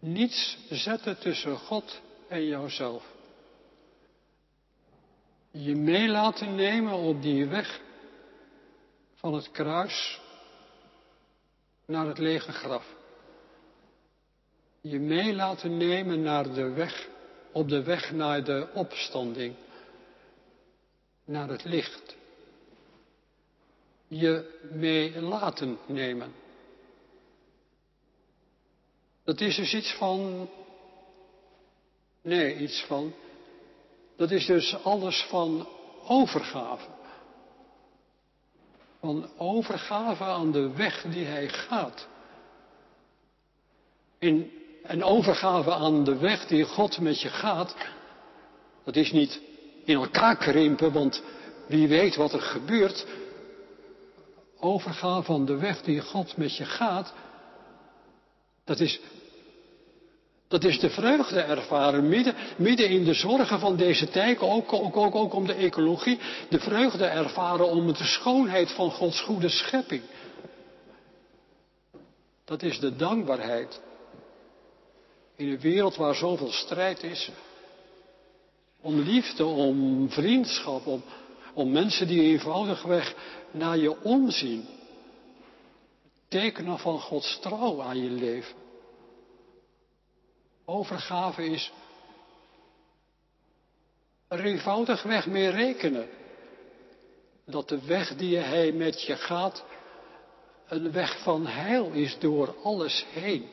Niets 0.00 0.58
zetten 0.70 1.18
tussen 1.18 1.56
God 1.56 2.00
en 2.28 2.46
jouzelf. 2.46 3.04
Je 5.50 5.76
mee 5.76 6.08
laten 6.08 6.54
nemen 6.54 6.92
op 6.92 7.22
die 7.22 7.46
weg 7.46 7.80
van 9.14 9.34
het 9.34 9.50
kruis 9.50 10.20
naar 11.84 12.06
het 12.06 12.18
lege 12.18 12.52
graf. 12.52 12.94
Je 14.80 14.98
mee 14.98 15.34
laten 15.34 15.76
nemen 15.76 16.22
naar 16.22 16.52
de 16.52 16.70
weg, 16.70 17.08
op 17.52 17.68
de 17.68 17.82
weg 17.82 18.12
naar 18.12 18.44
de 18.44 18.68
opstanding, 18.74 19.54
naar 21.24 21.48
het 21.48 21.64
licht. 21.64 22.16
Je 24.06 24.58
mee 24.72 25.20
laten 25.20 25.78
nemen. 25.86 26.34
Dat 29.30 29.40
is 29.40 29.56
dus 29.56 29.74
iets 29.74 29.92
van, 29.92 30.48
nee, 32.22 32.56
iets 32.56 32.84
van, 32.84 33.14
dat 34.16 34.30
is 34.30 34.46
dus 34.46 34.84
alles 34.84 35.26
van 35.28 35.68
overgave. 36.06 36.88
Van 39.00 39.30
overgave 39.36 40.24
aan 40.24 40.52
de 40.52 40.72
weg 40.72 41.02
die 41.02 41.24
hij 41.24 41.48
gaat. 41.48 42.08
In, 44.18 44.50
en 44.82 45.04
overgave 45.04 45.72
aan 45.72 46.04
de 46.04 46.16
weg 46.16 46.46
die 46.46 46.64
God 46.64 47.00
met 47.00 47.20
je 47.20 47.28
gaat, 47.28 47.76
dat 48.84 48.96
is 48.96 49.12
niet 49.12 49.40
in 49.84 49.94
elkaar 49.94 50.36
krimpen, 50.36 50.92
want 50.92 51.22
wie 51.66 51.88
weet 51.88 52.16
wat 52.16 52.32
er 52.32 52.42
gebeurt. 52.42 53.06
Overgave 54.58 55.32
aan 55.32 55.44
de 55.44 55.56
weg 55.56 55.82
die 55.82 56.00
God 56.00 56.36
met 56.36 56.56
je 56.56 56.64
gaat, 56.64 57.12
dat 58.64 58.80
is 58.80 59.00
dat 60.50 60.64
is 60.64 60.78
de 60.78 60.90
vreugde 60.90 61.40
ervaren, 61.40 62.08
midden, 62.08 62.34
midden 62.56 62.88
in 62.88 63.04
de 63.04 63.14
zorgen 63.14 63.58
van 63.58 63.76
deze 63.76 64.08
tijd, 64.08 64.40
ook, 64.40 64.72
ook, 64.72 64.96
ook, 64.96 65.14
ook 65.14 65.34
om 65.34 65.46
de 65.46 65.54
ecologie, 65.54 66.18
de 66.48 66.60
vreugde 66.60 67.04
ervaren 67.04 67.68
om 67.68 67.86
de 67.92 68.04
schoonheid 68.04 68.70
van 68.72 68.90
Gods 68.90 69.20
goede 69.20 69.48
schepping. 69.48 70.02
Dat 72.44 72.62
is 72.62 72.80
de 72.80 72.96
dankbaarheid. 72.96 73.80
In 75.36 75.48
een 75.48 75.60
wereld 75.60 75.96
waar 75.96 76.14
zoveel 76.14 76.52
strijd 76.52 77.02
is, 77.02 77.30
om 78.80 79.00
liefde, 79.00 79.44
om 79.44 80.10
vriendschap, 80.10 80.86
om, 80.86 81.02
om 81.54 81.70
mensen 81.70 82.06
die 82.06 82.22
eenvoudigweg 82.22 83.14
naar 83.50 83.78
je 83.78 84.02
omzien. 84.02 84.68
Tekenen 86.28 86.78
van 86.78 87.00
Gods 87.00 87.38
trouw 87.40 87.82
aan 87.82 88.02
je 88.02 88.10
leven. 88.10 88.59
Overgave 90.70 91.44
is 91.44 91.72
er 94.28 94.44
eenvoudigweg 94.44 95.26
mee 95.26 95.48
rekenen. 95.48 96.08
Dat 97.44 97.68
de 97.68 97.84
weg 97.84 98.16
die 98.16 98.36
hij 98.36 98.72
met 98.72 99.02
je 99.02 99.16
gaat, 99.16 99.64
een 100.68 100.92
weg 100.92 101.22
van 101.22 101.46
heil 101.46 101.90
is 101.90 102.18
door 102.18 102.62
alles 102.62 103.06
heen. 103.08 103.48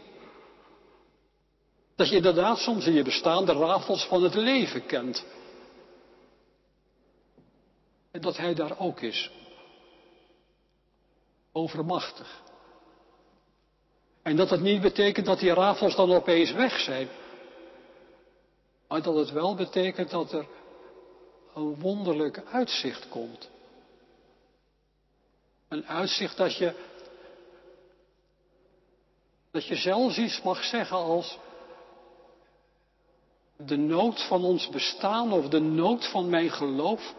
Dat 1.96 2.10
je 2.10 2.16
inderdaad 2.16 2.58
soms 2.58 2.86
in 2.86 2.94
je 2.94 3.04
bestaan 3.04 3.46
de 3.46 3.54
rafels 3.54 4.06
van 4.06 4.24
het 4.24 4.34
leven 4.34 4.86
kent. 4.86 5.26
En 8.12 8.22
dat 8.22 8.38
hij 8.38 8.54
daar 8.54 8.80
ook 8.80 9.02
is. 9.02 9.32
Overmachtig. 11.52 12.47
En 14.28 14.36
dat 14.36 14.50
het 14.50 14.62
niet 14.62 14.82
betekent 14.82 15.26
dat 15.26 15.40
die 15.40 15.54
rafels 15.54 15.96
dan 15.96 16.12
opeens 16.12 16.52
weg 16.52 16.80
zijn. 16.80 17.08
Maar 18.88 19.02
dat 19.02 19.16
het 19.16 19.32
wel 19.32 19.56
betekent 19.56 20.10
dat 20.10 20.32
er 20.32 20.48
een 21.56 21.80
wonderlijk 21.80 22.44
uitzicht 22.52 23.10
komt. 23.10 23.50
Een 25.68 25.86
uitzicht 25.86 26.38
dat 26.38 26.58
je, 26.58 26.74
dat 29.52 29.66
je 29.66 29.76
zelfs 29.76 30.18
iets 30.18 30.42
mag 30.42 30.64
zeggen 30.64 30.98
als 30.98 31.38
de 33.58 33.78
nood 33.78 34.28
van 34.28 34.44
ons 34.44 34.70
bestaan 34.70 35.34
of 35.34 35.48
de 35.48 35.62
nood 35.62 36.08
van 36.08 36.30
mijn 36.30 36.52
geloof. 36.52 37.14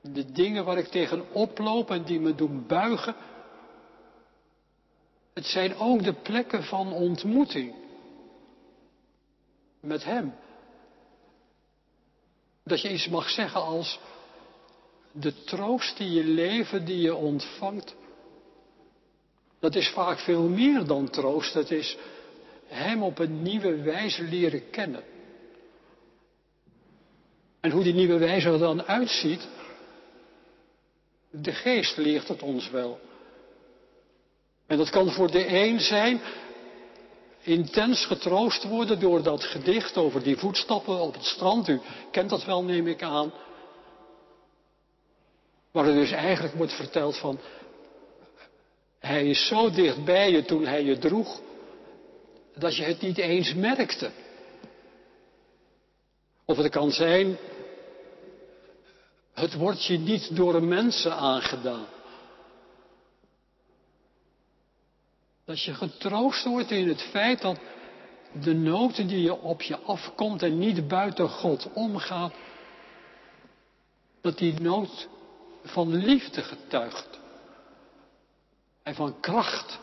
De 0.00 0.32
dingen 0.32 0.64
waar 0.64 0.78
ik 0.78 0.88
tegen 0.88 1.32
oploop 1.32 1.90
en 1.90 2.04
die 2.04 2.20
me 2.20 2.34
doen 2.34 2.66
buigen. 2.66 3.14
Het 5.34 5.46
zijn 5.46 5.76
ook 5.76 6.02
de 6.02 6.14
plekken 6.14 6.64
van 6.64 6.92
ontmoeting 6.92 7.74
met 9.80 10.04
Hem. 10.04 10.34
Dat 12.64 12.80
je 12.80 12.92
iets 12.92 13.08
mag 13.08 13.28
zeggen 13.28 13.62
als 13.62 13.98
de 15.12 15.44
troost 15.44 15.96
die 15.96 16.10
je 16.10 16.24
leven, 16.24 16.84
die 16.84 17.00
je 17.00 17.14
ontvangt, 17.14 17.94
dat 19.58 19.74
is 19.74 19.88
vaak 19.88 20.18
veel 20.18 20.48
meer 20.48 20.84
dan 20.84 21.10
troost. 21.10 21.54
Het 21.54 21.70
is 21.70 21.96
Hem 22.66 23.02
op 23.02 23.18
een 23.18 23.42
nieuwe 23.42 23.82
wijze 23.82 24.22
leren 24.22 24.70
kennen. 24.70 25.04
En 27.60 27.70
hoe 27.70 27.82
die 27.82 27.94
nieuwe 27.94 28.18
wijze 28.18 28.48
er 28.48 28.58
dan 28.58 28.82
uitziet, 28.82 29.48
de 31.30 31.52
geest 31.52 31.96
leert 31.96 32.28
het 32.28 32.42
ons 32.42 32.70
wel. 32.70 33.00
En 34.70 34.76
dat 34.76 34.90
kan 34.90 35.10
voor 35.10 35.30
de 35.30 35.46
een 35.48 35.80
zijn 35.80 36.20
intens 37.42 38.06
getroost 38.06 38.64
worden 38.64 39.00
door 39.00 39.22
dat 39.22 39.44
gedicht 39.44 39.96
over 39.96 40.22
die 40.22 40.36
voetstappen 40.36 41.00
op 41.00 41.14
het 41.14 41.24
strand. 41.24 41.68
U 41.68 41.80
kent 42.10 42.30
dat 42.30 42.44
wel, 42.44 42.64
neem 42.64 42.86
ik 42.86 43.02
aan. 43.02 43.32
Waar 45.70 45.86
er 45.86 45.94
dus 45.94 46.10
eigenlijk 46.10 46.54
wordt 46.54 46.72
verteld 46.72 47.16
van, 47.16 47.38
hij 48.98 49.26
is 49.26 49.46
zo 49.46 49.70
dicht 49.70 50.04
bij 50.04 50.30
je 50.30 50.44
toen 50.44 50.66
hij 50.66 50.84
je 50.84 50.98
droeg, 50.98 51.40
dat 52.54 52.76
je 52.76 52.82
het 52.82 53.00
niet 53.00 53.18
eens 53.18 53.54
merkte. 53.54 54.10
Of 56.44 56.56
het 56.56 56.68
kan 56.68 56.90
zijn, 56.90 57.36
het 59.32 59.54
wordt 59.54 59.84
je 59.84 59.98
niet 59.98 60.36
door 60.36 60.62
mensen 60.62 61.12
aangedaan. 61.12 61.86
Dat 65.50 65.62
je 65.62 65.74
getroost 65.74 66.44
wordt 66.44 66.70
in 66.70 66.88
het 66.88 67.02
feit 67.02 67.40
dat 67.40 67.58
de 68.32 68.54
noten 68.54 69.06
die 69.06 69.22
je 69.22 69.40
op 69.40 69.62
je 69.62 69.78
afkomt 69.78 70.42
en 70.42 70.58
niet 70.58 70.88
buiten 70.88 71.28
God 71.28 71.72
omgaat, 71.72 72.34
dat 74.20 74.38
die 74.38 74.60
nood 74.60 75.08
van 75.62 75.94
liefde 75.94 76.42
getuigt. 76.42 77.20
En 78.82 78.94
van 78.94 79.20
kracht. 79.20 79.78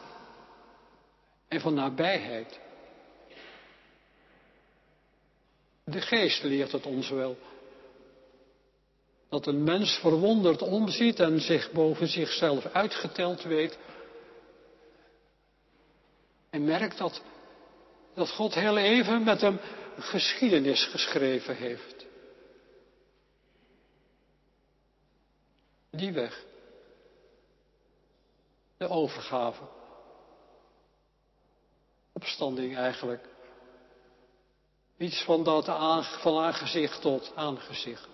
En 1.47 1.59
van 1.59 1.73
nabijheid. 1.73 2.59
De 5.83 6.01
geest 6.01 6.43
leert 6.43 6.71
het 6.71 6.85
ons 6.85 7.09
wel. 7.09 7.37
Dat 9.29 9.47
een 9.47 9.63
mens 9.63 9.97
verwonderd 9.97 10.61
omziet 10.61 11.19
en 11.19 11.39
zich 11.39 11.71
boven 11.71 12.07
zichzelf 12.07 12.65
uitgeteld 12.65 13.43
weet 13.43 13.77
Hij 16.57 16.65
merkt 16.65 16.97
dat, 16.97 17.21
dat 18.13 18.29
God 18.29 18.53
heel 18.53 18.77
even 18.77 19.23
met 19.23 19.41
hem 19.41 19.59
geschiedenis 19.97 20.85
geschreven 20.85 21.55
heeft. 21.55 22.05
Die 25.89 26.11
weg. 26.11 26.45
De 28.77 28.87
overgave. 28.87 29.63
Opstanding 32.13 32.75
eigenlijk. 32.75 33.25
Iets 34.97 35.23
van 35.23 35.43
dat 35.43 35.67
van 36.21 36.43
aangezicht 36.43 37.01
tot 37.01 37.31
aangezicht. 37.35 38.09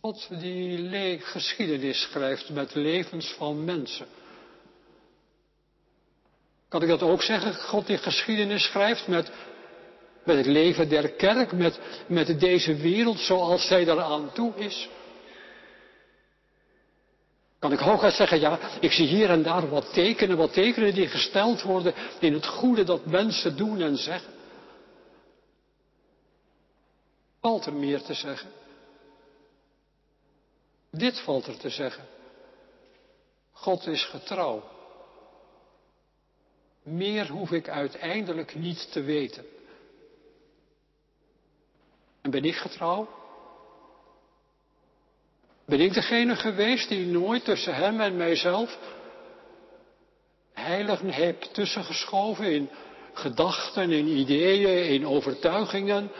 God 0.00 0.40
die 0.40 0.78
geschiedenis 1.24 2.00
schrijft 2.00 2.48
met 2.48 2.74
levens 2.74 3.32
van 3.32 3.64
mensen. 3.64 4.17
Kan 6.68 6.82
ik 6.82 6.88
dat 6.88 7.02
ook 7.02 7.22
zeggen? 7.22 7.54
God 7.54 7.86
die 7.86 7.98
geschiedenis 7.98 8.64
schrijft 8.64 9.08
met, 9.08 9.30
met 10.24 10.36
het 10.36 10.46
leven 10.46 10.88
der 10.88 11.10
kerk, 11.10 11.52
met, 11.52 11.80
met 12.06 12.40
deze 12.40 12.74
wereld 12.74 13.18
zoals 13.18 13.66
zij 13.66 13.82
eraan 13.82 14.32
toe 14.32 14.54
is. 14.54 14.88
Kan 17.58 17.72
ik 17.72 17.78
hooguit 17.78 18.14
zeggen, 18.14 18.40
ja, 18.40 18.58
ik 18.80 18.92
zie 18.92 19.06
hier 19.06 19.30
en 19.30 19.42
daar 19.42 19.68
wat 19.68 19.92
tekenen, 19.92 20.36
wat 20.36 20.52
tekenen 20.52 20.94
die 20.94 21.08
gesteld 21.08 21.62
worden 21.62 21.94
in 22.20 22.32
het 22.32 22.46
goede 22.46 22.84
dat 22.84 23.06
mensen 23.06 23.56
doen 23.56 23.80
en 23.80 23.96
zeggen. 23.96 24.32
Valt 27.40 27.66
er 27.66 27.72
meer 27.72 28.02
te 28.02 28.14
zeggen? 28.14 28.50
Dit 30.90 31.20
valt 31.20 31.46
er 31.46 31.56
te 31.56 31.68
zeggen. 31.68 32.04
God 33.52 33.86
is 33.86 34.04
getrouw. 34.04 34.77
Meer 36.90 37.28
hoef 37.28 37.50
ik 37.50 37.68
uiteindelijk 37.68 38.54
niet 38.54 38.92
te 38.92 39.02
weten. 39.02 39.44
En 42.20 42.30
ben 42.30 42.44
ik 42.44 42.54
getrouw? 42.56 43.08
Ben 45.64 45.80
ik 45.80 45.92
degene 45.92 46.36
geweest 46.36 46.88
die 46.88 47.06
nooit 47.06 47.44
tussen 47.44 47.74
hem 47.74 48.00
en 48.00 48.16
mijzelf 48.16 48.78
heilig 50.52 51.00
heb 51.00 51.42
tussengeschoven 51.42 52.52
in 52.52 52.70
gedachten, 53.12 53.90
in 53.90 54.06
ideeën, 54.06 54.84
in 54.84 55.06
overtuigingen? 55.06 56.10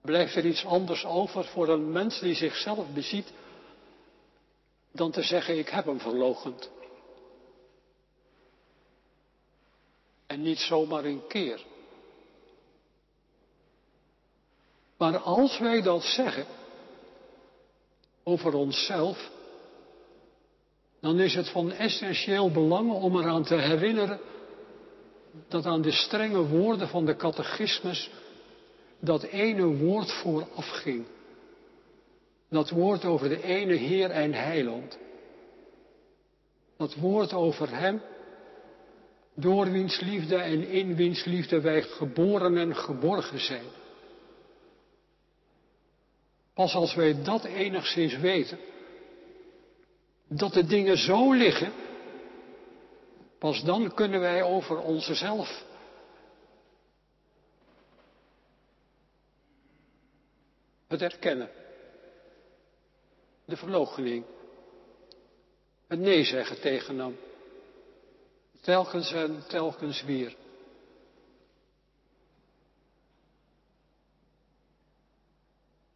Blijft 0.00 0.34
er 0.34 0.46
iets 0.46 0.64
anders 0.64 1.04
over 1.04 1.44
voor 1.44 1.68
een 1.68 1.92
mens 1.92 2.20
die 2.20 2.34
zichzelf 2.34 2.92
beziet 2.94 3.32
dan 4.92 5.10
te 5.10 5.22
zeggen 5.22 5.58
ik 5.58 5.68
heb 5.68 5.84
hem 5.84 6.00
verlogend? 6.00 6.70
En 10.26 10.42
niet 10.42 10.58
zomaar 10.58 11.04
een 11.04 11.26
keer. 11.28 11.64
Maar 14.96 15.18
als 15.18 15.58
wij 15.58 15.82
dat 15.82 16.02
zeggen 16.02 16.46
over 18.22 18.54
onszelf, 18.54 19.30
dan 21.00 21.20
is 21.20 21.34
het 21.34 21.48
van 21.48 21.72
essentieel 21.72 22.50
belang 22.50 22.92
om 22.92 23.16
eraan 23.18 23.44
te 23.44 23.54
herinneren 23.54 24.20
dat 25.48 25.66
aan 25.66 25.82
de 25.82 25.92
strenge 25.92 26.46
woorden 26.46 26.88
van 26.88 27.04
de 27.04 27.16
catechismus 27.16 28.10
dat 29.00 29.22
ene 29.22 29.66
woord 29.76 30.12
vooraf 30.12 30.68
ging. 30.68 31.06
Dat 32.48 32.70
woord 32.70 33.04
over 33.04 33.28
de 33.28 33.42
ene 33.42 33.74
Heer 33.74 34.10
en 34.10 34.32
Heiland. 34.32 34.98
Dat 36.76 36.94
woord 36.94 37.32
over 37.32 37.76
Hem, 37.76 38.02
door 39.36 39.70
wiens 39.70 40.00
liefde 40.00 40.36
en 40.36 40.68
in 40.68 40.94
wiens 40.94 41.24
liefde 41.24 41.60
wij 41.60 41.82
geboren 41.82 42.56
en 42.56 42.76
geborgen 42.76 43.40
zijn. 43.40 43.64
Pas 46.54 46.74
als 46.74 46.94
wij 46.94 47.22
dat 47.22 47.44
enigszins 47.44 48.16
weten, 48.16 48.58
dat 50.28 50.52
de 50.52 50.66
dingen 50.66 50.98
zo 50.98 51.32
liggen, 51.32 51.72
pas 53.38 53.64
dan 53.64 53.94
kunnen 53.94 54.20
wij 54.20 54.42
over 54.42 54.78
onszelf 54.78 55.64
het 60.86 61.02
erkennen, 61.02 61.50
de 63.44 63.56
verloochening, 63.56 64.24
het 65.86 65.98
nee 65.98 66.24
zeggen 66.24 66.60
tegen 66.60 66.98
hem, 66.98 67.16
telkens 68.66 69.12
en 69.12 69.42
telkens 69.48 70.02
weer. 70.02 70.36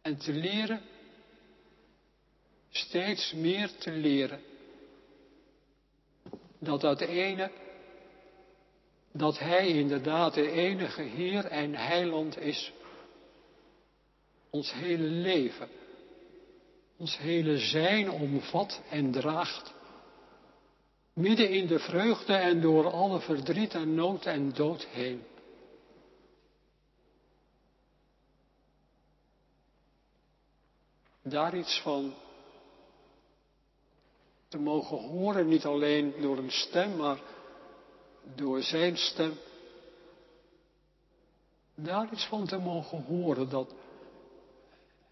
En 0.01 0.17
te 0.17 0.33
leren, 0.33 0.81
steeds 2.69 3.33
meer 3.33 3.75
te 3.77 3.91
leren, 3.91 4.41
dat 6.59 6.81
dat 6.81 7.01
ene, 7.01 7.51
dat 9.11 9.39
Hij 9.39 9.67
inderdaad 9.67 10.33
de 10.33 10.51
enige 10.51 11.01
Heer 11.01 11.45
en 11.45 11.75
Heiland 11.75 12.37
is, 12.37 12.71
ons 14.49 14.73
hele 14.73 15.07
leven, 15.07 15.69
ons 16.97 17.17
hele 17.17 17.57
zijn 17.57 18.09
omvat 18.11 18.81
en 18.89 19.11
draagt, 19.11 19.73
midden 21.13 21.49
in 21.49 21.67
de 21.67 21.79
vreugde 21.79 22.33
en 22.33 22.61
door 22.61 22.91
alle 22.91 23.19
verdriet 23.19 23.73
en 23.73 23.95
nood 23.95 24.25
en 24.25 24.53
dood 24.53 24.85
heen. 24.85 25.23
daar 31.31 31.57
iets 31.57 31.79
van 31.81 32.13
te 34.47 34.57
mogen 34.57 34.97
horen, 34.97 35.47
niet 35.47 35.65
alleen 35.65 36.13
door 36.21 36.37
een 36.37 36.51
stem, 36.51 36.95
maar 36.95 37.19
door 38.35 38.61
zijn 38.61 38.97
stem. 38.97 39.33
Daar 41.75 42.09
iets 42.11 42.25
van 42.25 42.47
te 42.47 42.57
mogen 42.57 43.03
horen 43.03 43.49
dat 43.49 43.73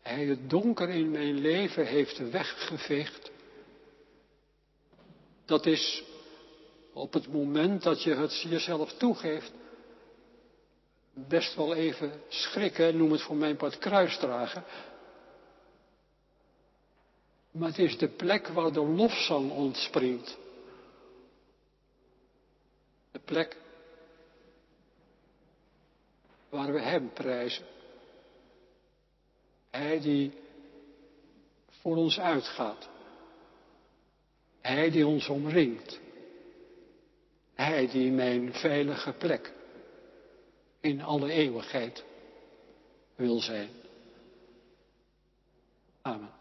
hij 0.01 0.25
het 0.25 0.49
donker 0.49 0.89
in 0.89 1.11
mijn 1.11 1.33
leven 1.33 1.85
heeft 1.85 2.29
weggeveegd. 2.29 3.28
Dat 5.49 5.65
is 5.65 6.03
op 6.93 7.13
het 7.13 7.27
moment 7.31 7.83
dat 7.83 8.03
je 8.03 8.15
het 8.15 8.41
jezelf 8.41 8.93
toegeeft, 8.93 9.51
best 11.13 11.55
wel 11.55 11.75
even 11.75 12.21
schrikken, 12.27 12.97
noem 12.97 13.11
het 13.11 13.21
voor 13.21 13.35
mijn 13.35 13.55
part 13.55 13.77
kruisdragen. 13.77 14.63
Maar 17.51 17.67
het 17.67 17.77
is 17.77 17.97
de 17.97 18.07
plek 18.07 18.47
waar 18.47 18.71
de 18.71 18.85
lofzang 18.85 19.51
ontspringt. 19.51 20.37
De 23.11 23.19
plek 23.19 23.57
waar 26.49 26.73
we 26.73 26.81
Hem 26.81 27.13
prijzen. 27.13 27.65
Hij 29.69 29.99
die 29.99 30.33
voor 31.69 31.95
ons 31.95 32.19
uitgaat. 32.19 32.89
Hij 34.69 34.89
die 34.89 35.07
ons 35.07 35.27
omringt. 35.27 35.99
Hij 37.53 37.87
die 37.87 38.11
mijn 38.11 38.53
veilige 38.53 39.13
plek 39.13 39.53
in 40.79 41.01
alle 41.01 41.31
eeuwigheid 41.31 42.03
wil 43.15 43.39
zijn. 43.39 43.69
Amen. 46.01 46.38